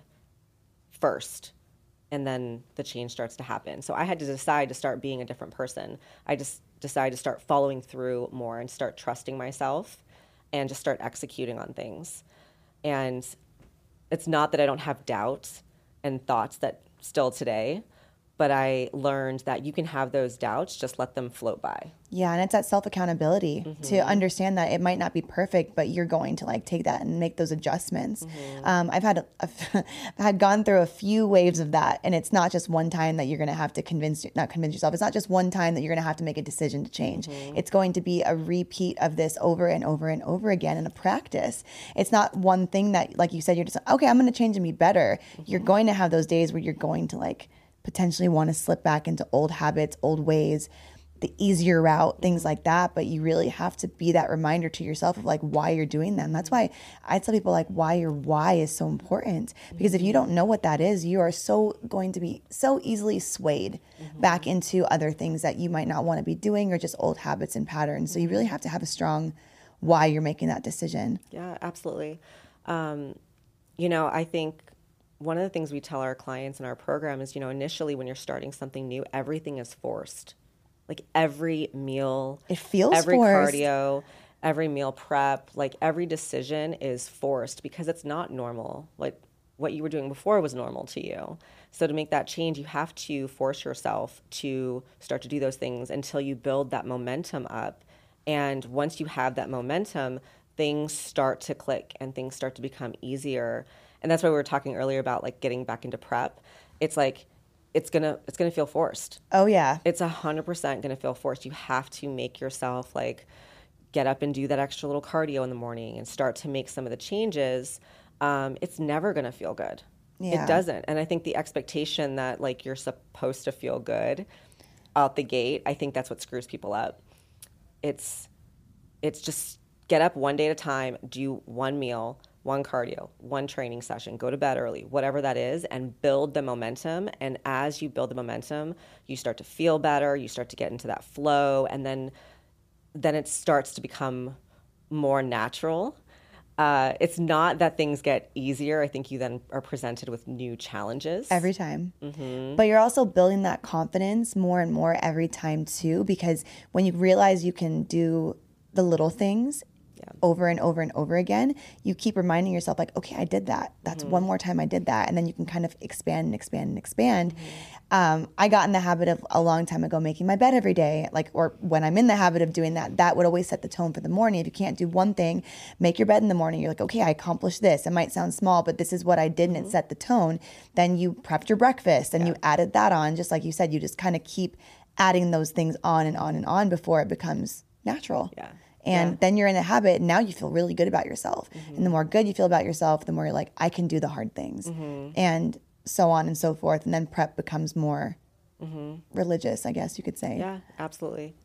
[0.91, 1.51] first
[2.11, 3.81] and then the change starts to happen.
[3.81, 5.99] So I had to decide to start being a different person.
[6.25, 10.03] I just decided to start following through more and start trusting myself
[10.53, 12.23] and just start executing on things.
[12.83, 13.27] And
[14.11, 15.63] it's not that I don't have doubts
[16.03, 17.83] and thoughts that still today,
[18.37, 21.91] but I learned that you can have those doubts, just let them float by.
[22.11, 23.81] Yeah, and it's that self accountability Mm-hmm.
[23.83, 27.01] to understand that it might not be perfect, but you're going to like take that
[27.01, 28.23] and make those adjustments.
[28.25, 28.65] Mm-hmm.
[28.65, 29.85] Um, I've had a, I've
[30.17, 33.25] had gone through a few waves of that, and it's not just one time that
[33.25, 34.93] you're going to have to convince not convince yourself.
[34.93, 36.91] It's not just one time that you're going to have to make a decision to
[36.91, 37.27] change.
[37.27, 37.57] Mm-hmm.
[37.57, 40.85] It's going to be a repeat of this over and over and over again in
[40.85, 41.63] a practice.
[41.95, 44.07] It's not one thing that, like you said, you're just okay.
[44.07, 45.19] I'm going to change and be better.
[45.45, 45.67] You're Mm-hmm.
[45.67, 47.49] going to have those days where you're going to like
[47.85, 50.69] potentially want to slip back into old habits, old ways
[51.21, 52.93] the easier route, things like that.
[52.93, 56.17] But you really have to be that reminder to yourself of like why you're doing
[56.17, 56.31] them.
[56.31, 56.71] That's why
[57.05, 59.53] I tell people like why your why is so important.
[59.75, 62.79] Because if you don't know what that is, you are so going to be so
[62.83, 63.79] easily swayed
[64.19, 67.17] back into other things that you might not want to be doing or just old
[67.19, 68.11] habits and patterns.
[68.11, 69.33] So you really have to have a strong
[69.79, 71.19] why you're making that decision.
[71.31, 72.19] Yeah, absolutely.
[72.65, 73.15] Um,
[73.77, 74.61] you know, I think
[75.17, 77.95] one of the things we tell our clients in our program is, you know, initially
[77.95, 80.35] when you're starting something new, everything is forced.
[80.87, 83.55] Like every meal, It feels every forced.
[83.55, 84.03] cardio,
[84.43, 88.87] every meal prep, like every decision is forced because it's not normal.
[88.97, 89.19] Like
[89.57, 91.37] what you were doing before was normal to you.
[91.71, 95.55] So to make that change, you have to force yourself to start to do those
[95.55, 97.83] things until you build that momentum up.
[98.27, 100.19] And once you have that momentum,
[100.57, 103.65] things start to click and things start to become easier.
[104.05, 106.39] And that's why we were talking earlier about like getting back into prep.
[106.79, 107.25] It's like
[107.73, 109.79] it's gonna it's gonna feel forced Oh yeah.
[109.83, 111.43] it's a hundred percent gonna feel forced.
[111.43, 113.25] You have to make yourself like
[113.93, 116.69] get up and do that extra little cardio in the morning and start to make
[116.69, 117.79] some of the changes.
[118.21, 119.81] Um, it's never gonna feel good.
[120.19, 120.43] Yeah.
[120.43, 120.85] It doesn't.
[120.87, 124.27] And I think the expectation that like you're supposed to feel good
[124.95, 127.01] out the gate, I think that's what screws people up.
[127.81, 128.29] It's
[129.01, 133.47] it's just get up one day at a time, do one meal, one cardio, one
[133.47, 137.09] training session, go to bed early, whatever that is, and build the momentum.
[137.19, 138.75] And as you build the momentum,
[139.07, 142.11] you start to feel better, you start to get into that flow, and then
[142.93, 144.37] then it starts to become
[144.89, 145.97] more natural.
[146.57, 148.81] Uh, it's not that things get easier.
[148.81, 151.27] I think you then are presented with new challenges.
[151.29, 151.91] every time.
[152.01, 152.55] Mm-hmm.
[152.55, 156.93] But you're also building that confidence more and more every time too, because when you
[156.93, 158.37] realize you can do
[158.73, 159.63] the little things
[160.21, 163.73] over and over and over again, you keep reminding yourself, like, okay, I did that.
[163.83, 164.11] That's Mm-hmm.
[164.11, 165.07] one more time I did that.
[165.07, 167.35] And then you can kind of expand and expand and expand.
[167.35, 167.45] Mm-hmm.
[167.91, 170.73] Um, I got in the habit of a long time ago making my bed every
[170.73, 173.61] day, like, or when I'm in the habit of doing that, that would always set
[173.61, 174.39] the tone for the morning.
[174.41, 175.43] If you can't do one thing,
[175.79, 176.61] make your bed in the morning.
[176.61, 177.85] You're like, okay, I accomplished this.
[177.85, 179.67] It might sound small, but this is what I did and Mm-hmm.
[179.67, 180.39] it set the tone.
[180.75, 183.15] Then you prepped your breakfast and you added that on.
[183.15, 184.57] Just like you said, you just kind of keep
[184.97, 188.31] adding those things on and on and on before it becomes natural.
[188.37, 188.49] Yeah.
[188.85, 191.49] And then you're in a habit, and now you feel really good about yourself.
[191.49, 191.75] Mm-hmm.
[191.75, 193.99] And the more good you feel about yourself, the more you're like, I can do
[193.99, 194.67] the hard things.
[194.67, 195.19] Mm-hmm.
[195.19, 196.85] And so on and so forth.
[196.85, 198.17] And then prep becomes more
[199.13, 200.29] religious, I guess you could say.
[200.29, 200.39] Mm-hmm.
[200.39, 201.35] Yeah, absolutely.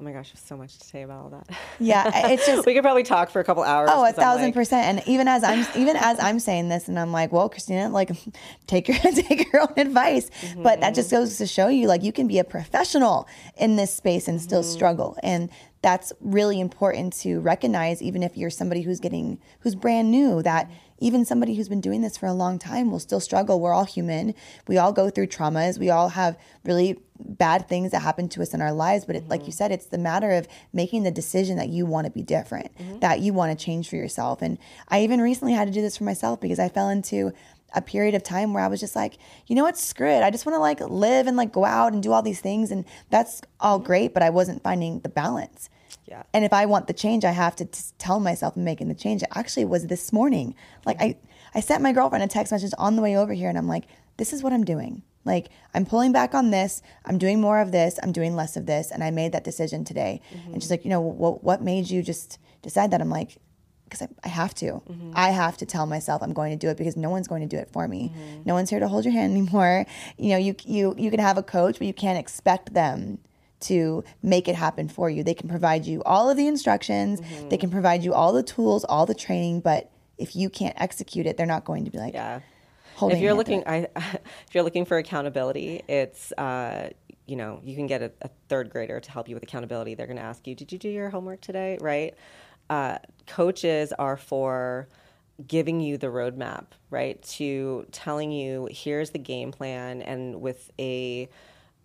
[0.00, 1.48] Oh my gosh, there's so much to say about all that.
[1.78, 3.90] Yeah, it's just we could probably talk for a couple hours.
[3.92, 4.86] Oh, a thousand like- percent.
[4.86, 8.10] And even as I'm even as I'm saying this, and I'm like, well, Christina, like,
[8.66, 10.30] take your take your own advice.
[10.56, 13.94] But that just goes to show you, like, you can be a professional in this
[13.94, 15.16] space and still struggle.
[15.22, 15.48] And
[15.84, 20.70] that's really important to recognize, even if you're somebody who's getting, who's brand new, that
[20.98, 23.60] even somebody who's been doing this for a long time will still struggle.
[23.60, 24.34] We're all human.
[24.66, 25.78] We all go through traumas.
[25.78, 29.04] We all have really bad things that happen to us in our lives.
[29.04, 29.48] But it, like mm-hmm.
[29.48, 32.74] you said, it's the matter of making the decision that you want to be different,
[32.78, 33.00] mm-hmm.
[33.00, 34.40] that you want to change for yourself.
[34.40, 34.56] And
[34.88, 37.34] I even recently had to do this for myself because I fell into
[37.74, 40.22] a period of time where I was just like, you know what, screw it.
[40.22, 42.70] I just want to like live and like go out and do all these things.
[42.70, 45.68] And that's all great, but I wasn't finding the balance.
[46.06, 46.22] Yeah.
[46.32, 48.94] And if I want the change, I have to t- tell myself I'm making the
[48.94, 49.22] change.
[49.22, 50.54] It actually was this morning.
[50.84, 51.16] Like I,
[51.54, 53.84] I sent my girlfriend a text message on the way over here and I'm like,
[54.16, 55.02] this is what I'm doing.
[55.24, 56.82] Like I'm pulling back on this.
[57.04, 57.98] I'm doing more of this.
[58.02, 58.90] I'm doing less of this.
[58.90, 60.20] And I made that decision today.
[60.32, 60.52] Mm-hmm.
[60.52, 63.00] And she's like, you know, what, what made you just decide that?
[63.00, 63.38] I'm like,
[63.84, 64.82] because I, I have to.
[65.14, 67.56] I have to tell myself I'm going to do it because no one's going to
[67.56, 68.12] do it for me.
[68.44, 69.86] No one's here to hold your hand anymore.
[70.18, 73.18] You know, you you you can have a coach, but you can't expect them
[73.60, 75.22] to make it happen for you.
[75.22, 77.20] They can provide you all of the instructions.
[77.48, 81.26] They can provide you all the tools, all the training, but if you can't execute
[81.26, 82.40] it, they're not going to be like Yeah.
[82.94, 86.90] holding if you're looking, I, if you're looking for accountability, it's uh,
[87.26, 89.94] you know you can get a, a third grader to help you with accountability.
[89.94, 92.14] They're going to ask you, "Did you do your homework today?" Right?
[92.68, 94.88] Uh, coaches are for
[95.46, 97.20] giving you the roadmap, right?
[97.22, 101.28] To telling you, here's the game plan, and with a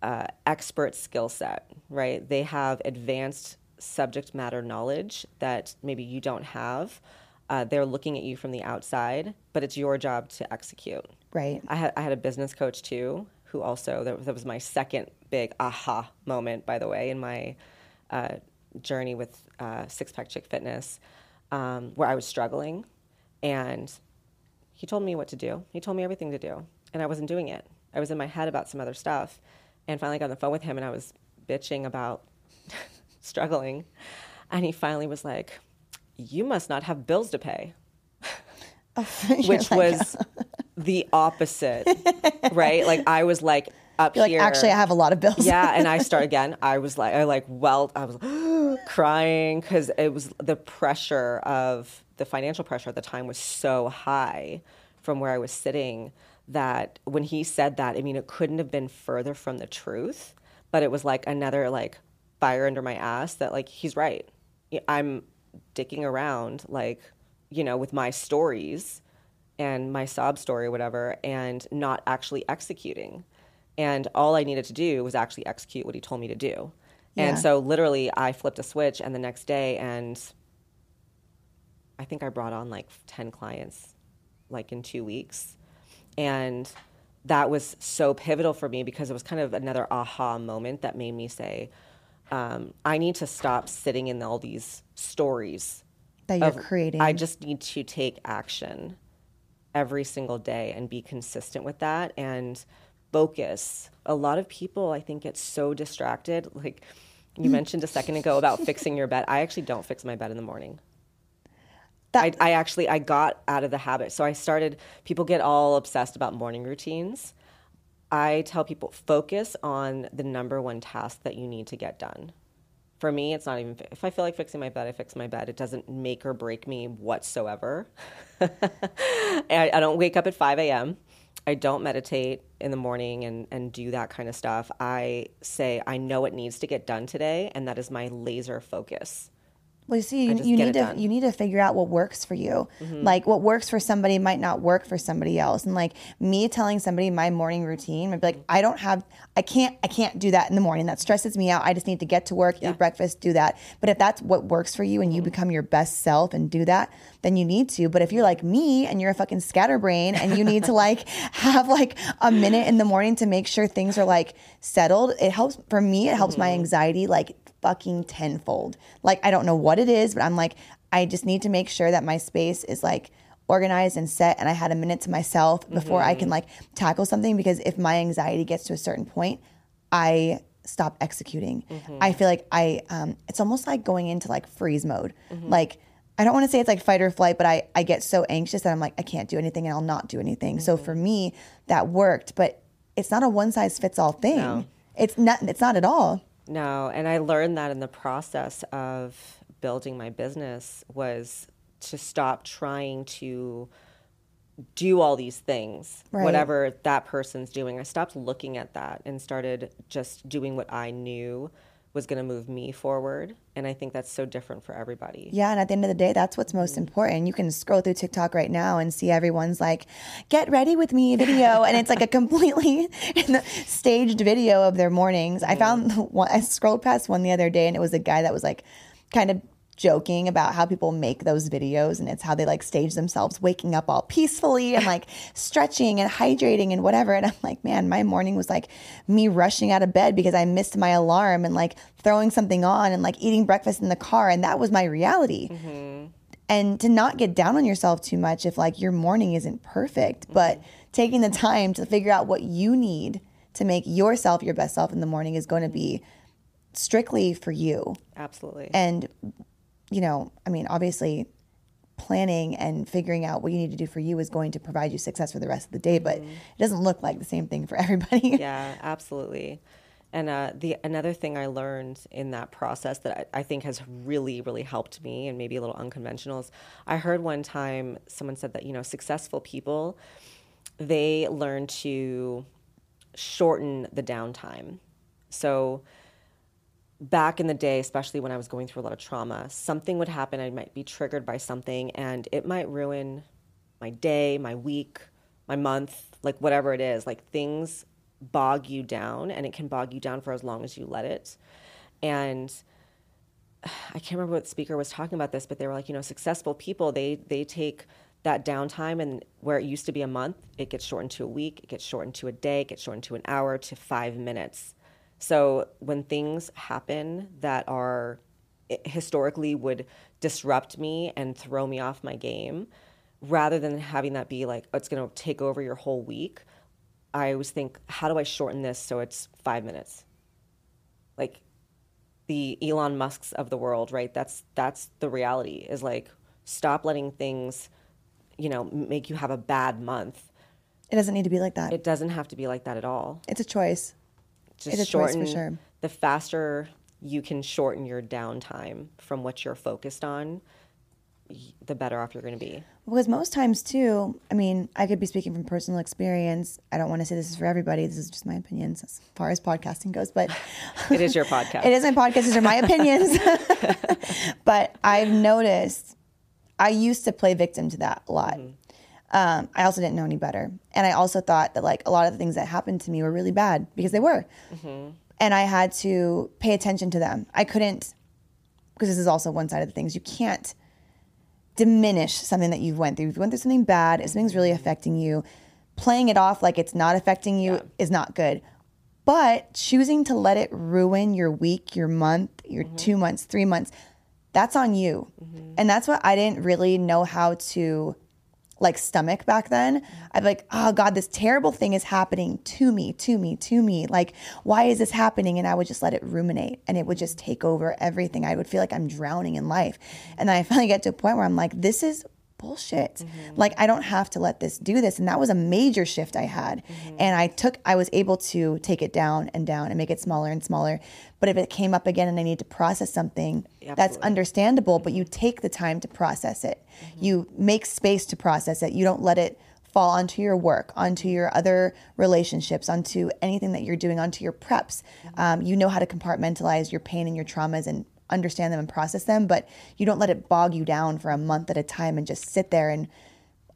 [0.02, 2.26] uh, expert skill set, right?
[2.26, 7.00] They have advanced subject matter knowledge that maybe you don't have.
[7.48, 11.04] Uh, they're looking at you from the outside, but it's your job to execute.
[11.32, 11.60] Right.
[11.66, 14.58] I had I had a business coach too, who also that was, that was my
[14.58, 17.56] second big aha moment, by the way, in my
[18.10, 18.36] uh,
[18.80, 21.00] journey with uh, Six Pack Chick Fitness,
[21.52, 22.84] um, where I was struggling,
[23.42, 23.92] and
[24.72, 25.64] he told me what to do.
[25.72, 27.66] He told me everything to do, and I wasn't doing it.
[27.92, 29.40] I was in my head about some other stuff,
[29.88, 31.12] and finally got on the phone with him, and I was
[31.48, 32.22] bitching about
[33.20, 33.84] struggling,
[34.50, 35.58] and he finally was like,
[36.16, 37.74] "You must not have bills to pay."
[39.46, 40.16] Which like, was
[40.76, 41.86] the opposite,
[42.52, 42.86] right?
[42.86, 44.40] Like I was like up you're like, here.
[44.40, 45.46] actually, I have a lot of bills.
[45.46, 46.56] yeah, and I start again.
[46.62, 48.16] I was like, I like well, I was
[48.86, 53.88] crying because it was the pressure of the financial pressure at the time was so
[53.88, 54.62] high
[55.02, 56.12] from where I was sitting
[56.48, 60.34] that when he said that, I mean, it couldn't have been further from the truth.
[60.70, 61.98] But it was like another like
[62.38, 64.28] fire under my ass that like he's right.
[64.86, 65.24] I'm
[65.74, 67.00] dicking around like
[67.50, 69.02] you know with my stories
[69.58, 73.24] and my sob story or whatever and not actually executing
[73.76, 76.70] and all i needed to do was actually execute what he told me to do
[77.20, 77.28] Yeah.
[77.30, 80.20] and so literally i flipped a switch and the next day and
[81.98, 83.94] i think i brought on like 10 clients
[84.48, 85.56] like in two weeks
[86.18, 86.70] and
[87.26, 90.96] that was so pivotal for me because it was kind of another aha moment that
[90.96, 91.70] made me say
[92.30, 95.84] um, i need to stop sitting in all these stories
[96.30, 97.00] that you're of- creating.
[97.00, 98.96] I just need to take action
[99.74, 102.64] every single day and be consistent with that and
[103.12, 103.90] focus.
[104.06, 106.48] A lot of people, I think, get so distracted.
[106.54, 106.82] Like
[107.44, 109.24] you mentioned a second ago about fixing your bed.
[109.28, 110.78] I actually don't fix my bed in the morning.
[112.12, 114.12] That- I, I actually I got out of the habit.
[114.12, 114.78] So I started.
[115.04, 117.34] People get all obsessed about morning routines.
[118.12, 122.32] I tell people focus on the number one task that you need to get done.
[122.98, 125.26] For me, it's not even if I feel like fixing my bed, I fix my
[125.26, 125.48] bed.
[125.48, 127.86] It doesn't make or break me whatsoever.
[128.40, 130.98] I, I don't wake up at 5 a.m.
[131.50, 134.70] I don't meditate in the morning and, and do that kind of stuff.
[134.78, 138.60] I say, I know it needs to get done today, and that is my laser
[138.60, 139.30] focus.
[139.90, 140.80] Well, you see, you, you need to.
[140.80, 140.98] Mm-hmm.
[141.00, 142.68] you need to figure out what works for you.
[142.80, 145.64] Like what works for somebody might not work for somebody else.
[145.64, 149.04] And like me telling somebody my morning routine, I'd be like, I don't have,
[149.36, 150.86] I can't, I can't do that in the morning.
[150.86, 151.62] That stresses me out.
[151.64, 153.58] I just need to get to work, eat breakfast, do that.
[153.80, 155.16] But if that's what works for you and Mm-hmm.
[155.16, 157.88] you become your best self and do that, then you need to.
[157.88, 161.08] But if you're like me and you're a fucking scatterbrain and you need to like
[161.32, 165.32] have like a minute in the morning to make sure things are like settled, it
[165.32, 166.08] helps for me.
[166.08, 166.40] It helps Mm-hmm.
[166.40, 167.32] my anxiety like
[167.62, 168.76] fucking tenfold.
[169.02, 170.54] Like I don't know what it is, but I'm like
[170.92, 173.10] I just need to make sure that my space is like
[173.48, 176.20] organized and set and I had a minute to myself before I mm-hmm.
[176.20, 179.40] can like tackle something because if my anxiety gets to a certain point,
[179.90, 181.64] I stop executing.
[181.68, 181.98] Mm-hmm.
[182.00, 185.14] I feel like I um it's almost like going into like freeze mode.
[185.30, 185.48] Mm-hmm.
[185.48, 185.78] Like
[186.18, 188.24] I don't want to say it's like fight or flight, but I, I get so
[188.28, 190.60] anxious that I'm like, I can't do anything and I'll not do anything.
[190.60, 191.32] So for me,
[191.66, 192.62] that worked, but
[192.94, 194.36] it's not a one size fits all thing.
[194.36, 194.66] No.
[194.98, 196.22] It's not it's not at all.
[196.50, 199.16] No, and I learned that in the process of
[199.60, 201.46] building my business was
[201.80, 203.68] to stop trying to
[204.74, 206.24] do all these things, Right.
[206.24, 207.78] whatever that person's doing.
[207.78, 211.50] I stopped looking at that and started just doing what I knew
[211.92, 213.34] was going to move me forward.
[213.56, 215.28] And I think that's so different for everybody.
[215.32, 216.82] Yeah, and at the end of the day, that's what's most mm-hmm.
[216.82, 217.26] important.
[217.26, 219.86] You can scroll through TikTok right now and see everyone's like,
[220.28, 222.88] "Get ready with me" video, and it's like a completely
[223.66, 225.42] staged video of their mornings.
[225.42, 228.22] I found one, I scrolled past one the other day, and it was a guy
[228.22, 228.62] that was like,
[229.12, 229.42] kind of
[229.80, 233.74] joking about how people make those videos and it's how they like stage themselves waking
[233.74, 238.02] up all peacefully and like stretching and hydrating and whatever and I'm like man my
[238.02, 238.68] morning was like
[239.08, 242.92] me rushing out of bed because I missed my alarm and like throwing something on
[242.92, 246.08] and like eating breakfast in the car and that was my reality mm-hmm.
[246.50, 250.24] and to not get down on yourself too much if like your morning isn't perfect
[250.24, 250.34] mm-hmm.
[250.34, 250.62] but
[250.92, 253.22] taking the time to figure out what you need
[253.54, 256.02] to make yourself your best self in the morning is going to be
[256.72, 257.96] strictly for you.
[258.16, 258.70] Absolutely.
[258.72, 259.08] And
[259.90, 261.26] you know, I mean, obviously
[261.96, 264.90] planning and figuring out what you need to do for you is going to provide
[264.90, 266.30] you success for the rest of the day, but mm-hmm.
[266.30, 268.36] it doesn't look like the same thing for everybody.
[268.38, 269.60] yeah, absolutely.
[270.12, 273.80] And uh, the another thing I learned in that process that I, I, think has
[273.86, 276.50] really, really helped me, and maybe a little unconventional, is
[276.84, 279.96] I heard one time someone said that you know successful people
[280.78, 282.44] they learn to
[283.14, 284.78] shorten the downtime.
[285.28, 285.82] So
[287.00, 289.98] back in the day, especially when I was going through a lot of trauma, something
[289.98, 290.40] would happen.
[290.40, 293.22] I might be triggered by something, and it might ruin
[293.80, 295.00] my day, my week,
[295.48, 297.06] my month, like whatever it is.
[297.06, 297.86] Like things
[298.20, 301.06] bog you down, and it can bog you down for as long as you let
[301.06, 301.36] it.
[302.02, 302.52] And
[303.64, 306.02] I can't remember what speaker was talking about this, but they were like, you know,
[306.02, 307.86] successful people they they take
[308.22, 311.26] that downtime and where it used to be a month, it gets shortened to a
[311.26, 314.14] week, it gets shortened to a day, it gets shortened to an hour to five
[314.18, 314.74] minutes
[315.20, 318.18] so when things happen that are
[318.70, 319.86] eh, historically would
[320.18, 322.66] disrupt me and throw me off my game,
[323.20, 326.40] rather than having that be like, oh, it's going to take over your whole week,
[327.12, 330.04] I always think, how do I shorten this so it's five minutes?
[331.18, 331.42] Like
[332.26, 334.12] the Elon Musks of the world, right?
[334.14, 335.66] That's that's the reality.
[335.68, 336.08] Is like
[336.44, 337.68] stop letting things,
[338.38, 340.32] you know, make you have a bad month.
[340.90, 341.74] It doesn't need to be like that.
[341.74, 343.20] It doesn't have to be like that at all.
[343.28, 343.94] It's a choice
[344.60, 345.58] just it's shorten sure.
[345.80, 346.68] the faster
[347.02, 350.40] you can shorten your downtime from what you're focused on
[351.64, 352.62] the better off you're going to be.
[352.86, 356.58] Because most times too i mean i could be speaking from personal experience.
[356.72, 357.86] I don't want to say this is for everybody.
[357.86, 360.30] This is just my opinions as far as podcasting goes but
[360.90, 361.64] it is your podcast.
[361.64, 362.24] It is my podcast.
[362.24, 363.18] These are my opinions.
[364.44, 365.96] But i've noticed
[366.58, 368.34] i used to play victim to that a lot.
[368.34, 368.50] Mm-hmm.
[369.12, 370.52] Um, I also didn't know any better.
[370.72, 373.02] And I also thought that like a lot of the things that happened to me
[373.02, 374.24] were really bad because they were.
[374.54, 374.90] Mm-hmm.
[375.18, 377.26] And I had to pay attention to them.
[377.34, 377.94] I couldn't,
[378.74, 380.54] because this is also one side of the things, you can't
[381.56, 383.08] diminish something that you've went through.
[383.08, 385.24] If you went through something bad, if something's really affecting you,
[385.76, 387.62] playing it off like it's not affecting you yeah.
[387.78, 388.40] is not good.
[389.04, 392.76] But choosing to let it ruin your week, your month, your mm-hmm.
[392.76, 393.72] two months, three months,
[394.32, 395.10] that's on you.
[395.22, 395.54] Mm-hmm.
[395.58, 397.96] And that's what I didn't really know how to
[398.60, 399.82] like stomach back then.
[400.12, 403.86] I'd like, oh God, this terrible thing is happening to me, to me, to me.
[403.86, 404.12] Like,
[404.44, 405.38] why is this happening?
[405.38, 408.24] And I would just let it ruminate and it would just take over everything.
[408.24, 409.78] I would feel like I'm drowning in life.
[410.18, 412.04] And then I finally get to a point where I'm like, this is
[412.40, 412.96] bullshit.
[412.96, 413.36] Mm-hmm.
[413.36, 414.98] Like I don't have to let this do this.
[414.98, 416.62] And that was a major shift I had.
[416.64, 416.96] Mm-hmm.
[416.98, 420.00] And I took I was able to take it down and down and make it
[420.00, 420.80] smaller and smaller.
[421.20, 423.74] But if it came up again and I need to process something, Absolutely.
[423.76, 426.64] that's understandable, but you take the time to process it.
[426.82, 427.04] Mm-hmm.
[427.04, 428.72] You make space to process it.
[428.72, 429.38] You don't let it
[429.72, 434.32] fall onto your work, onto your other relationships, onto anything that you're doing, onto your
[434.32, 434.82] preps.
[435.06, 435.20] Mm-hmm.
[435.20, 438.68] Um, you know how to compartmentalize your pain and your traumas and understand them and
[438.68, 441.62] process them, but you don't let it bog you down for a month at a
[441.62, 442.88] time and just sit there and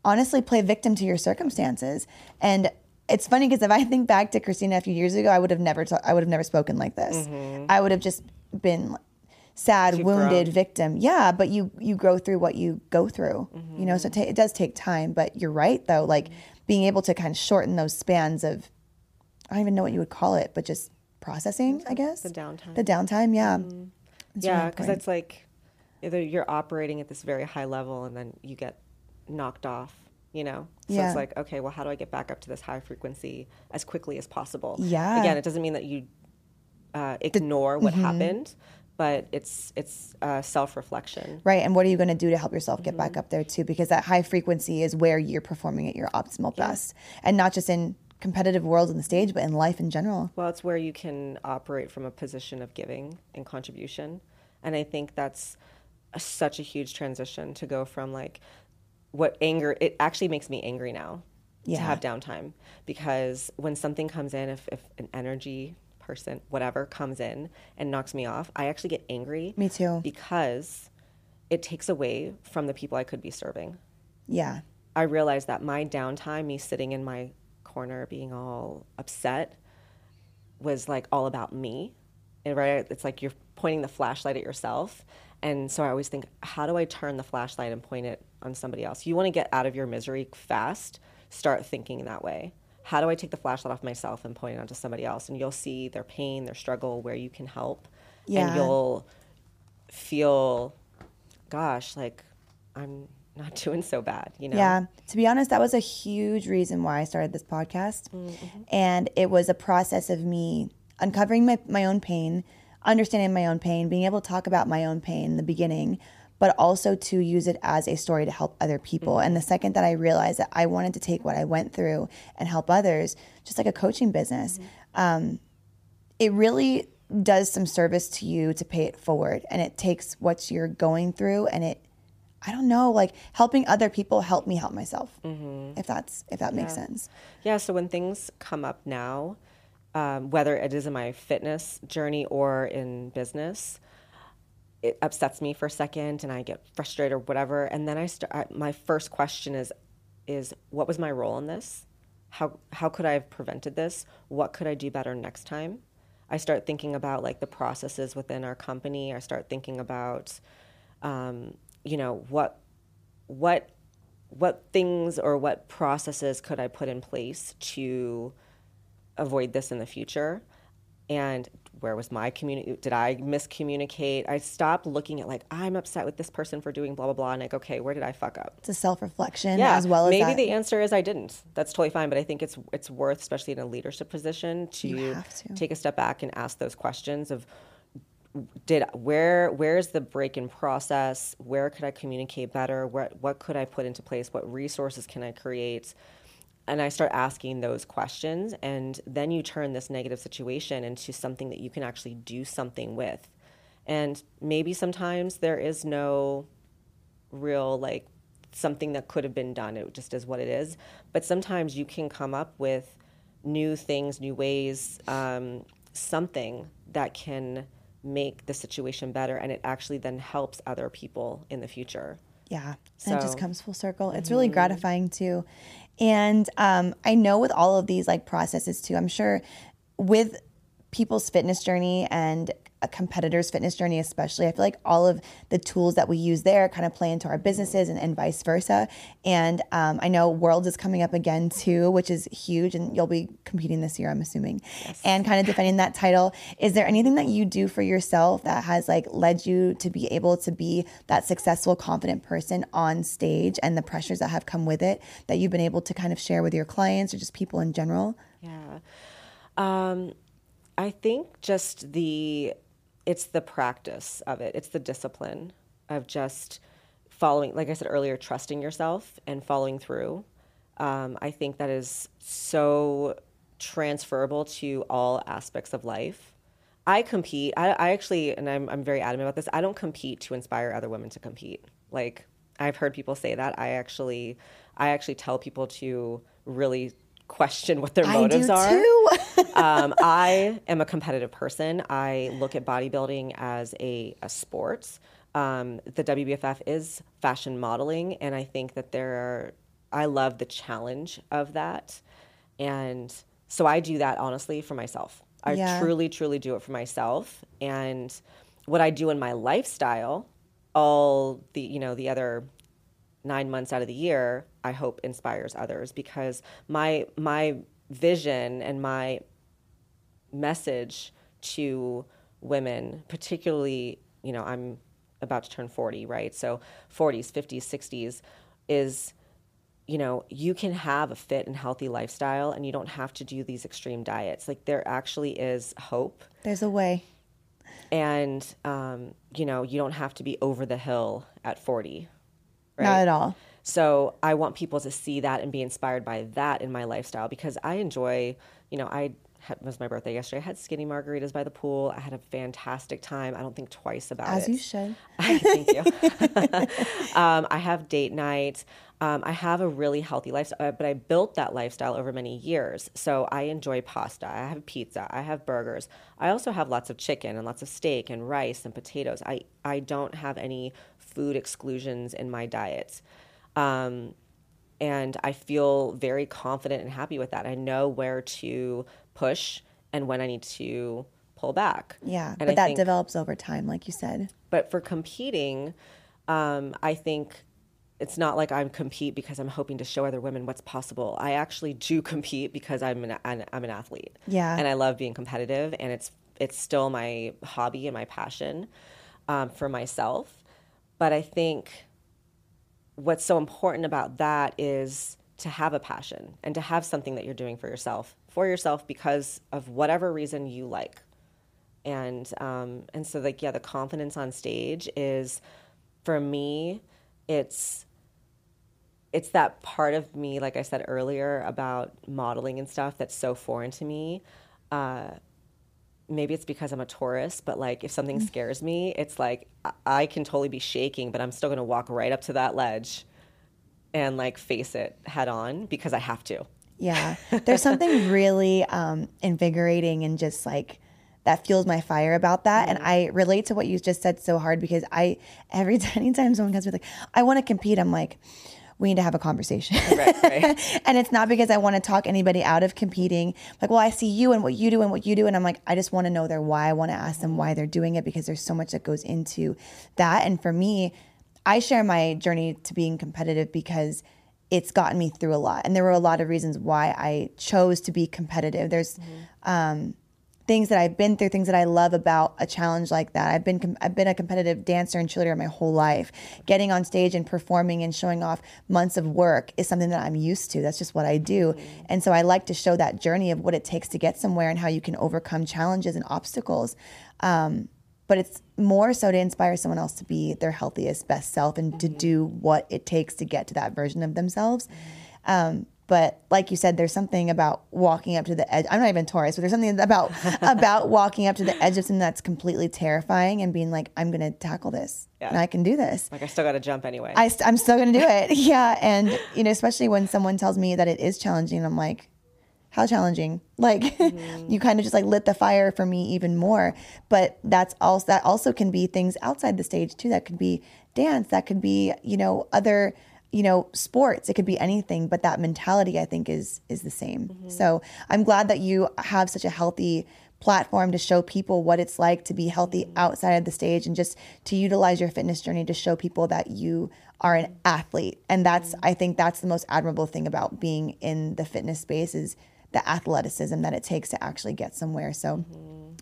[0.05, 2.07] honestly play victim to your circumstances.
[2.41, 2.71] And
[3.09, 5.51] it's funny because if I think back to Christina a few years ago, I would
[5.51, 7.17] have never ta- I would have never spoken like this.
[7.27, 7.67] Mm-hmm.
[7.69, 8.23] I would have just
[8.61, 8.97] been
[9.55, 10.55] sad, wounded grown.
[10.55, 10.97] victim.
[10.97, 13.49] Yeah, but you you grow through what you go through.
[13.55, 13.81] Mm-hmm.
[13.81, 15.13] You know, so it, ta- it, does take time.
[15.13, 16.65] But you're right though, like mm-hmm.
[16.67, 18.71] being able to kind of shorten those spans of
[19.51, 20.91] I don't even know what you would call it, but just
[21.21, 22.21] processing, I guess.
[22.21, 22.75] The downtime.
[22.75, 23.59] The downtime, yeah.
[23.59, 23.85] Mm-hmm.
[24.35, 25.47] That's yeah, because it's like
[26.03, 28.79] either you're operating at this very high level and then you get
[29.29, 29.95] knocked off,
[30.33, 30.69] you know?
[30.89, 31.07] So yeah.
[31.07, 33.85] it's like, okay, well, how do I get back up to this high frequency as
[33.85, 34.77] quickly as possible?
[34.79, 35.21] Yeah.
[35.21, 36.07] Again, it doesn't mean that you
[36.95, 38.03] uh, ignore the, what mm-hmm.
[38.03, 38.55] happened,
[38.97, 41.41] but it's it's uh, self reflection.
[41.43, 41.63] Right.
[41.63, 42.99] And what are you going to do to help yourself get mm-hmm.
[42.99, 43.65] back up there too?
[43.65, 46.69] Because that high frequency is where you're performing at your optimal yeah.
[46.69, 50.31] best, and not just in competitive world on the stage, but in life in general.
[50.37, 54.21] Well, it's where you can operate from a position of giving and contribution.
[54.63, 55.57] And I think that's
[56.15, 58.41] a, such a huge transition to go from like
[59.11, 61.23] what anger, it actually makes me angry now
[61.65, 61.79] yeah.
[61.79, 62.53] to have downtime
[62.87, 68.15] because when something comes in, if, if an energy person, whatever comes in and knocks
[68.15, 69.55] me off, I actually get angry.
[69.57, 70.01] Me too.
[70.03, 70.91] Because
[71.51, 73.79] it takes away from the people I could be serving.
[74.27, 74.61] Yeah.
[74.97, 77.31] I realized that my downtime, me sitting in my
[77.75, 79.59] corner being all upset,
[80.61, 81.93] was like all about me.
[82.45, 85.05] And right, it's like you're pointing the flashlight at yourself.
[85.43, 88.55] And so I always think, how do I turn the flashlight and point it on
[88.55, 89.05] somebody else?
[89.05, 92.55] You want to get out of your misery fast, start thinking that way.
[92.83, 95.29] How do I take the flashlight off myself and point it onto somebody else?
[95.29, 97.89] And you'll see their pain, their struggle, where you can help.
[98.27, 98.47] Yeah.
[98.47, 99.07] And you'll
[99.91, 100.75] feel,
[101.51, 102.25] gosh, like
[102.77, 104.57] I'm not doing so bad, you know?
[104.57, 104.87] Yeah.
[105.09, 108.11] To be honest, that was a huge reason why I started this podcast.
[108.11, 108.63] Mm, mm-hmm.
[108.71, 110.71] And it was a process of me
[111.01, 112.45] uncovering my, my own pain,
[112.83, 115.99] understanding my own pain, being able to talk about my own pain in the beginning,
[116.39, 119.15] but also to use it as a story to help other people.
[119.17, 119.27] Mm-hmm.
[119.27, 122.09] And the second that I realized that I wanted to take what I went through
[122.37, 125.01] and help others, just like a coaching business, mm-hmm.
[125.01, 125.41] um,
[126.19, 126.89] it really
[127.23, 129.45] does some service to you to pay it forward.
[129.51, 131.84] And it takes what you're going through and it
[132.47, 135.11] I don't know, like helping other people help me help myself.
[135.79, 137.09] If that's if that makes sense.
[137.43, 139.37] Yeah, so when things come up now,
[139.95, 143.81] um, whether it is in my fitness journey or in business,
[144.83, 147.65] it upsets me for a second and I get frustrated or whatever.
[147.65, 149.73] And then I start, my first question is,
[150.27, 151.87] is what was my role in this?
[152.29, 154.05] How, how could I have prevented this?
[154.29, 155.79] What could I do better next time?
[156.29, 159.15] I start thinking about like the processes within our company.
[159.15, 160.41] I start thinking about,
[161.01, 162.61] um, you know, what,
[163.27, 163.71] what,
[164.29, 168.33] what things or what processes could I put in place to
[169.17, 170.43] avoid this in the future?
[171.09, 171.49] And
[171.81, 172.79] where was my community?
[172.81, 174.27] Did I miscommunicate?
[174.27, 177.33] I stopped looking at like I'm upset with this person for doing blah blah blah,
[177.33, 178.55] and like okay, where did I fuck up?
[178.59, 180.37] It's a self reflection Yeah, as well as maybe that.
[180.37, 181.43] the answer is I didn't.
[181.53, 185.15] That's totally fine, but I think it's it's worth, especially in a leadership position, to,
[185.15, 185.55] to.
[185.55, 187.47] take a step back and ask those questions of
[188.67, 191.37] did where where's the break in process?
[191.39, 192.87] Where could I communicate better?
[192.87, 194.33] What what could I put into place?
[194.33, 195.95] What resources can I create?
[196.67, 201.51] and I start asking those questions, and then you turn this negative situation into something
[201.51, 203.29] that you can actually do something with.
[203.87, 206.47] And maybe sometimes there is no
[207.31, 208.07] real, like,
[208.53, 209.77] something that could have been done.
[209.77, 210.79] It just is what it is.
[211.13, 212.97] But sometimes you can come up with
[213.43, 217.67] new things, new ways, um, something that can
[218.05, 222.19] make the situation better, and it actually then helps other people in the future.
[222.51, 222.75] Yeah,
[223.07, 224.11] and it just comes full circle.
[224.11, 225.45] It's really gratifying too.
[225.99, 229.41] And um, I know with all of these like processes too, I'm sure
[229.97, 230.37] with
[230.95, 235.59] people's fitness journey and a competitor's fitness journey, especially, I feel like all of the
[235.59, 238.87] tools that we use there kind of play into our businesses and, and vice versa.
[239.25, 243.09] And um, I know Worlds is coming up again too, which is huge, and you'll
[243.09, 244.61] be competing this year, I'm assuming,
[245.05, 246.33] and kind of defending that title.
[246.61, 250.07] Is there anything that you do for yourself that has like led you to be
[250.13, 254.65] able to be that successful, confident person on stage and the pressures that have come
[254.65, 257.33] with it that you've been able to kind of share with your clients or just
[257.33, 258.17] people in general?
[258.43, 258.79] Yeah.
[259.57, 260.13] Um,
[260.77, 262.55] I think just the
[263.07, 264.55] it's the practice of it.
[264.55, 265.53] It's the discipline
[265.89, 266.61] of just
[267.11, 270.25] following, like I said earlier, trusting yourself and following through.
[270.79, 273.19] Um, I think that is so
[273.59, 276.33] transferable to all aspects of life.
[276.87, 277.55] I compete.
[277.57, 279.49] I, I actually, and I'm, I'm very adamant about this.
[279.53, 281.65] I don't compete to inspire other women to compete.
[281.91, 282.27] Like
[282.59, 283.59] I've heard people say that.
[283.59, 284.39] I actually,
[284.77, 286.93] I actually tell people to really
[287.29, 289.09] question what their motives I do are too.
[289.55, 291.83] um, I am a competitive person.
[291.89, 294.99] I look at bodybuilding as a, a sport.
[295.35, 299.55] Um, the WBFF is fashion modeling, and I think that there are,
[299.93, 302.01] I love the challenge of that.
[302.59, 303.13] And
[303.49, 305.23] so I do that honestly for myself.
[305.43, 305.79] I Yeah.
[305.81, 307.45] truly, truly do it for myself.
[307.61, 308.15] And
[308.67, 310.27] what I do in my lifestyle,
[310.75, 312.45] all the, you know, the other
[313.25, 317.57] nine months out of the year, I hope inspires others because my my
[317.91, 319.21] vision and my
[320.33, 322.05] message to
[322.41, 324.79] women, particularly, you know, I'm
[325.21, 326.35] about to turn 40, right?
[326.35, 326.61] So
[326.97, 328.21] 40s, 50s, 60s
[328.69, 329.15] is
[329.87, 333.23] you know, you can have a fit and healthy lifestyle and you don't have to
[333.23, 334.49] do these extreme diets.
[334.49, 337.05] Like there actually is hope There's a way.
[337.93, 342.09] and um, you know, you don't have to be over the hill at 40.
[342.77, 342.85] Right?
[342.85, 343.37] Not at all.
[343.63, 347.29] So I want people to see that and be inspired by that in my lifestyle
[347.29, 348.37] because I enjoy,
[348.71, 349.15] you know, I
[349.45, 350.41] had, was my birthday yesterday.
[350.41, 351.93] I had skinny margaritas by the pool.
[351.95, 353.35] I had a fantastic time.
[353.37, 354.53] I don't think twice about As it.
[354.53, 354.97] As you should.
[355.21, 355.81] Thank you.
[357.21, 358.65] um, I have date nights.
[359.01, 362.91] Um, I have a really healthy lifestyle, but I built that lifestyle over many years.
[362.95, 364.27] So I enjoy pasta.
[364.27, 365.07] I have pizza.
[365.11, 365.89] I have burgers.
[366.19, 369.23] I also have lots of chicken and lots of steak and rice and potatoes.
[369.27, 370.73] I, I don't have any
[371.15, 373.03] food exclusions in my diets.
[373.57, 374.15] Um,
[374.81, 377.47] and I feel very confident and happy with that.
[377.47, 378.85] I know where to
[379.15, 379.61] push
[379.93, 381.07] and when I need to
[381.37, 381.97] pull back.
[382.03, 384.31] Yeah, and but I that think- develops over time, like you said.
[384.51, 385.75] but for competing,
[386.29, 387.45] um, I think
[388.01, 391.17] it's not like I'm compete because I'm hoping to show other women what's possible.
[391.21, 394.19] I actually do compete because I'm an, an I'm an athlete.
[394.27, 394.57] Yeah.
[394.59, 396.11] and I love being competitive, and it's
[396.41, 398.67] it's still my hobby and my passion
[399.29, 400.43] um, for myself.
[400.99, 401.71] But I think
[402.97, 407.25] what's so important about that is to have a passion and to have something that
[407.25, 410.97] you're doing for yourself for yourself because of whatever reason you like.
[411.85, 415.41] And um, and so like yeah the confidence on stage is
[416.05, 416.83] for me
[417.29, 417.87] it's
[419.13, 423.35] it's that part of me like i said earlier about modeling and stuff that's so
[423.35, 424.23] foreign to me.
[424.73, 425.11] Uh,
[426.09, 429.49] maybe it's because i'm a Taurus but like if something scares me it's like
[429.87, 432.55] I- can totally be shaking but i'm still going to walk right up to that
[432.55, 433.07] ledge
[433.93, 436.45] and like face it head on because i have to
[436.79, 437.17] Yeah.
[437.45, 440.81] There's something really um, invigorating and just like
[441.23, 442.69] that fuels my fire about that.
[442.69, 445.17] And I relate to what you just said so hard because I,
[445.53, 446.85] every time, anytime someone comes with like,
[447.15, 448.19] I want to compete, I'm like,
[448.79, 449.77] we need to have a conversation.
[449.97, 450.81] Right, right.
[450.87, 453.35] and it's not because I want to talk anybody out of competing.
[453.63, 455.27] Like, well, I see you and what you do and what you do.
[455.27, 456.69] And I'm like, I just want to know their why.
[456.69, 459.05] I want to ask them why they're doing it because there's so much that goes
[459.05, 459.57] into
[459.97, 460.27] that.
[460.27, 460.93] And for me,
[461.47, 464.03] I share my journey to being competitive because
[464.51, 465.63] it's gotten me through a lot.
[465.65, 468.71] And there were a lot of reasons why I chose to be competitive.
[468.71, 468.99] There's
[469.43, 469.95] um,
[470.47, 473.35] things that I've been through, things that I love about a challenge like that.
[473.35, 476.13] I've been com- I've been a competitive dancer and cheerleader my whole life.
[476.47, 480.15] Getting on stage and performing and showing off months of work is something that I'm
[480.15, 480.61] used to.
[480.61, 481.55] That's just what I do.
[481.87, 484.51] And so I like to show that journey of what it takes to get somewhere
[484.51, 486.77] and how you can overcome challenges and obstacles.
[487.21, 487.69] Um,
[488.07, 491.81] but it's more so to inspire someone else to be their healthiest, best self and
[491.81, 494.69] to do what it takes to get to that version of themselves.
[495.27, 498.65] Um, but like you said, there's something about walking up to the edge.
[498.71, 500.13] I'm not even Taurus, but there's something about
[500.43, 504.11] about walking up to the edge of something that's completely terrifying and being like, I'm
[504.11, 505.29] going to tackle this Yeah.
[505.29, 506.11] and I can do this.
[506.11, 508.31] like i still got to jump anyway I, st- I'm still going to do it.
[508.37, 508.79] yeah.
[508.81, 512.09] And, you know, especially when someone tells me that it is challenging, I'm like,
[512.71, 513.41] how challenging?
[513.57, 514.51] Like, mm-hmm.
[514.51, 516.75] you kind of just like lit the fire for me even more.
[517.09, 520.09] But that's also, that also can be things outside the stage too.
[520.09, 520.61] That could be
[520.95, 522.95] dance, that could be, you know, other,
[523.35, 524.29] you know, sports.
[524.29, 525.09] It could be anything.
[525.09, 527.29] But that mentality, I think, is is the same.
[527.29, 527.49] Mm-hmm.
[527.49, 530.07] So I'm glad that you have such a healthy
[530.39, 532.99] platform to show people what it's like to be healthy mm-hmm.
[532.99, 536.49] outside of the stage and just to utilize your fitness journey to show people that
[536.49, 538.85] you are an athlete and that's mm-hmm.
[538.85, 542.37] i think that's the most admirable thing about being in the fitness space is
[542.73, 545.47] the athleticism that it takes to actually get somewhere so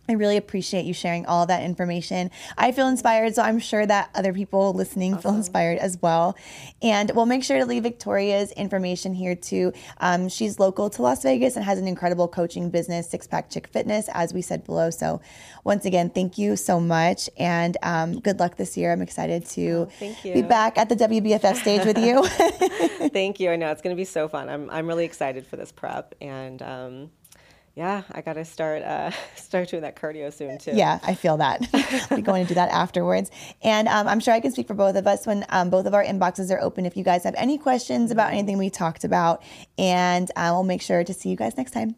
[0.09, 2.33] I really appreciate you sharing all that information.
[2.59, 6.37] I feel inspired, so I'm sure that other people listening feel inspired as well.
[6.83, 9.73] And we'll make sure to leave Victoria's information here too.
[9.99, 13.69] Um, she's local to Las Vegas and has an incredible coaching business, Six Pack Chick
[13.69, 14.91] Fitness, as we said below.
[14.91, 15.21] So,
[15.63, 18.93] once again, thank you so much, and um, good luck this year.
[18.93, 22.27] I'm excited to thank be back at the WBFF stage with you.
[23.13, 23.51] Thank you.
[23.51, 24.49] I know it's going to be so fun.
[24.49, 27.11] I'm I'm really excited for this prep, and um,
[27.75, 30.73] yeah, I gotta start uh, start doing that cardio soon too.
[30.75, 31.67] Yeah, I feel that.
[32.11, 33.31] We're going to do that afterwards,
[33.63, 35.95] and um, I'm sure I can speak for both of us when um, both of
[35.95, 36.85] our inboxes are open.
[36.85, 38.39] If you guys have any questions about mm-hmm.
[38.39, 39.43] anything we talked about,
[39.79, 41.97] and uh, I will make sure to see you guys next time.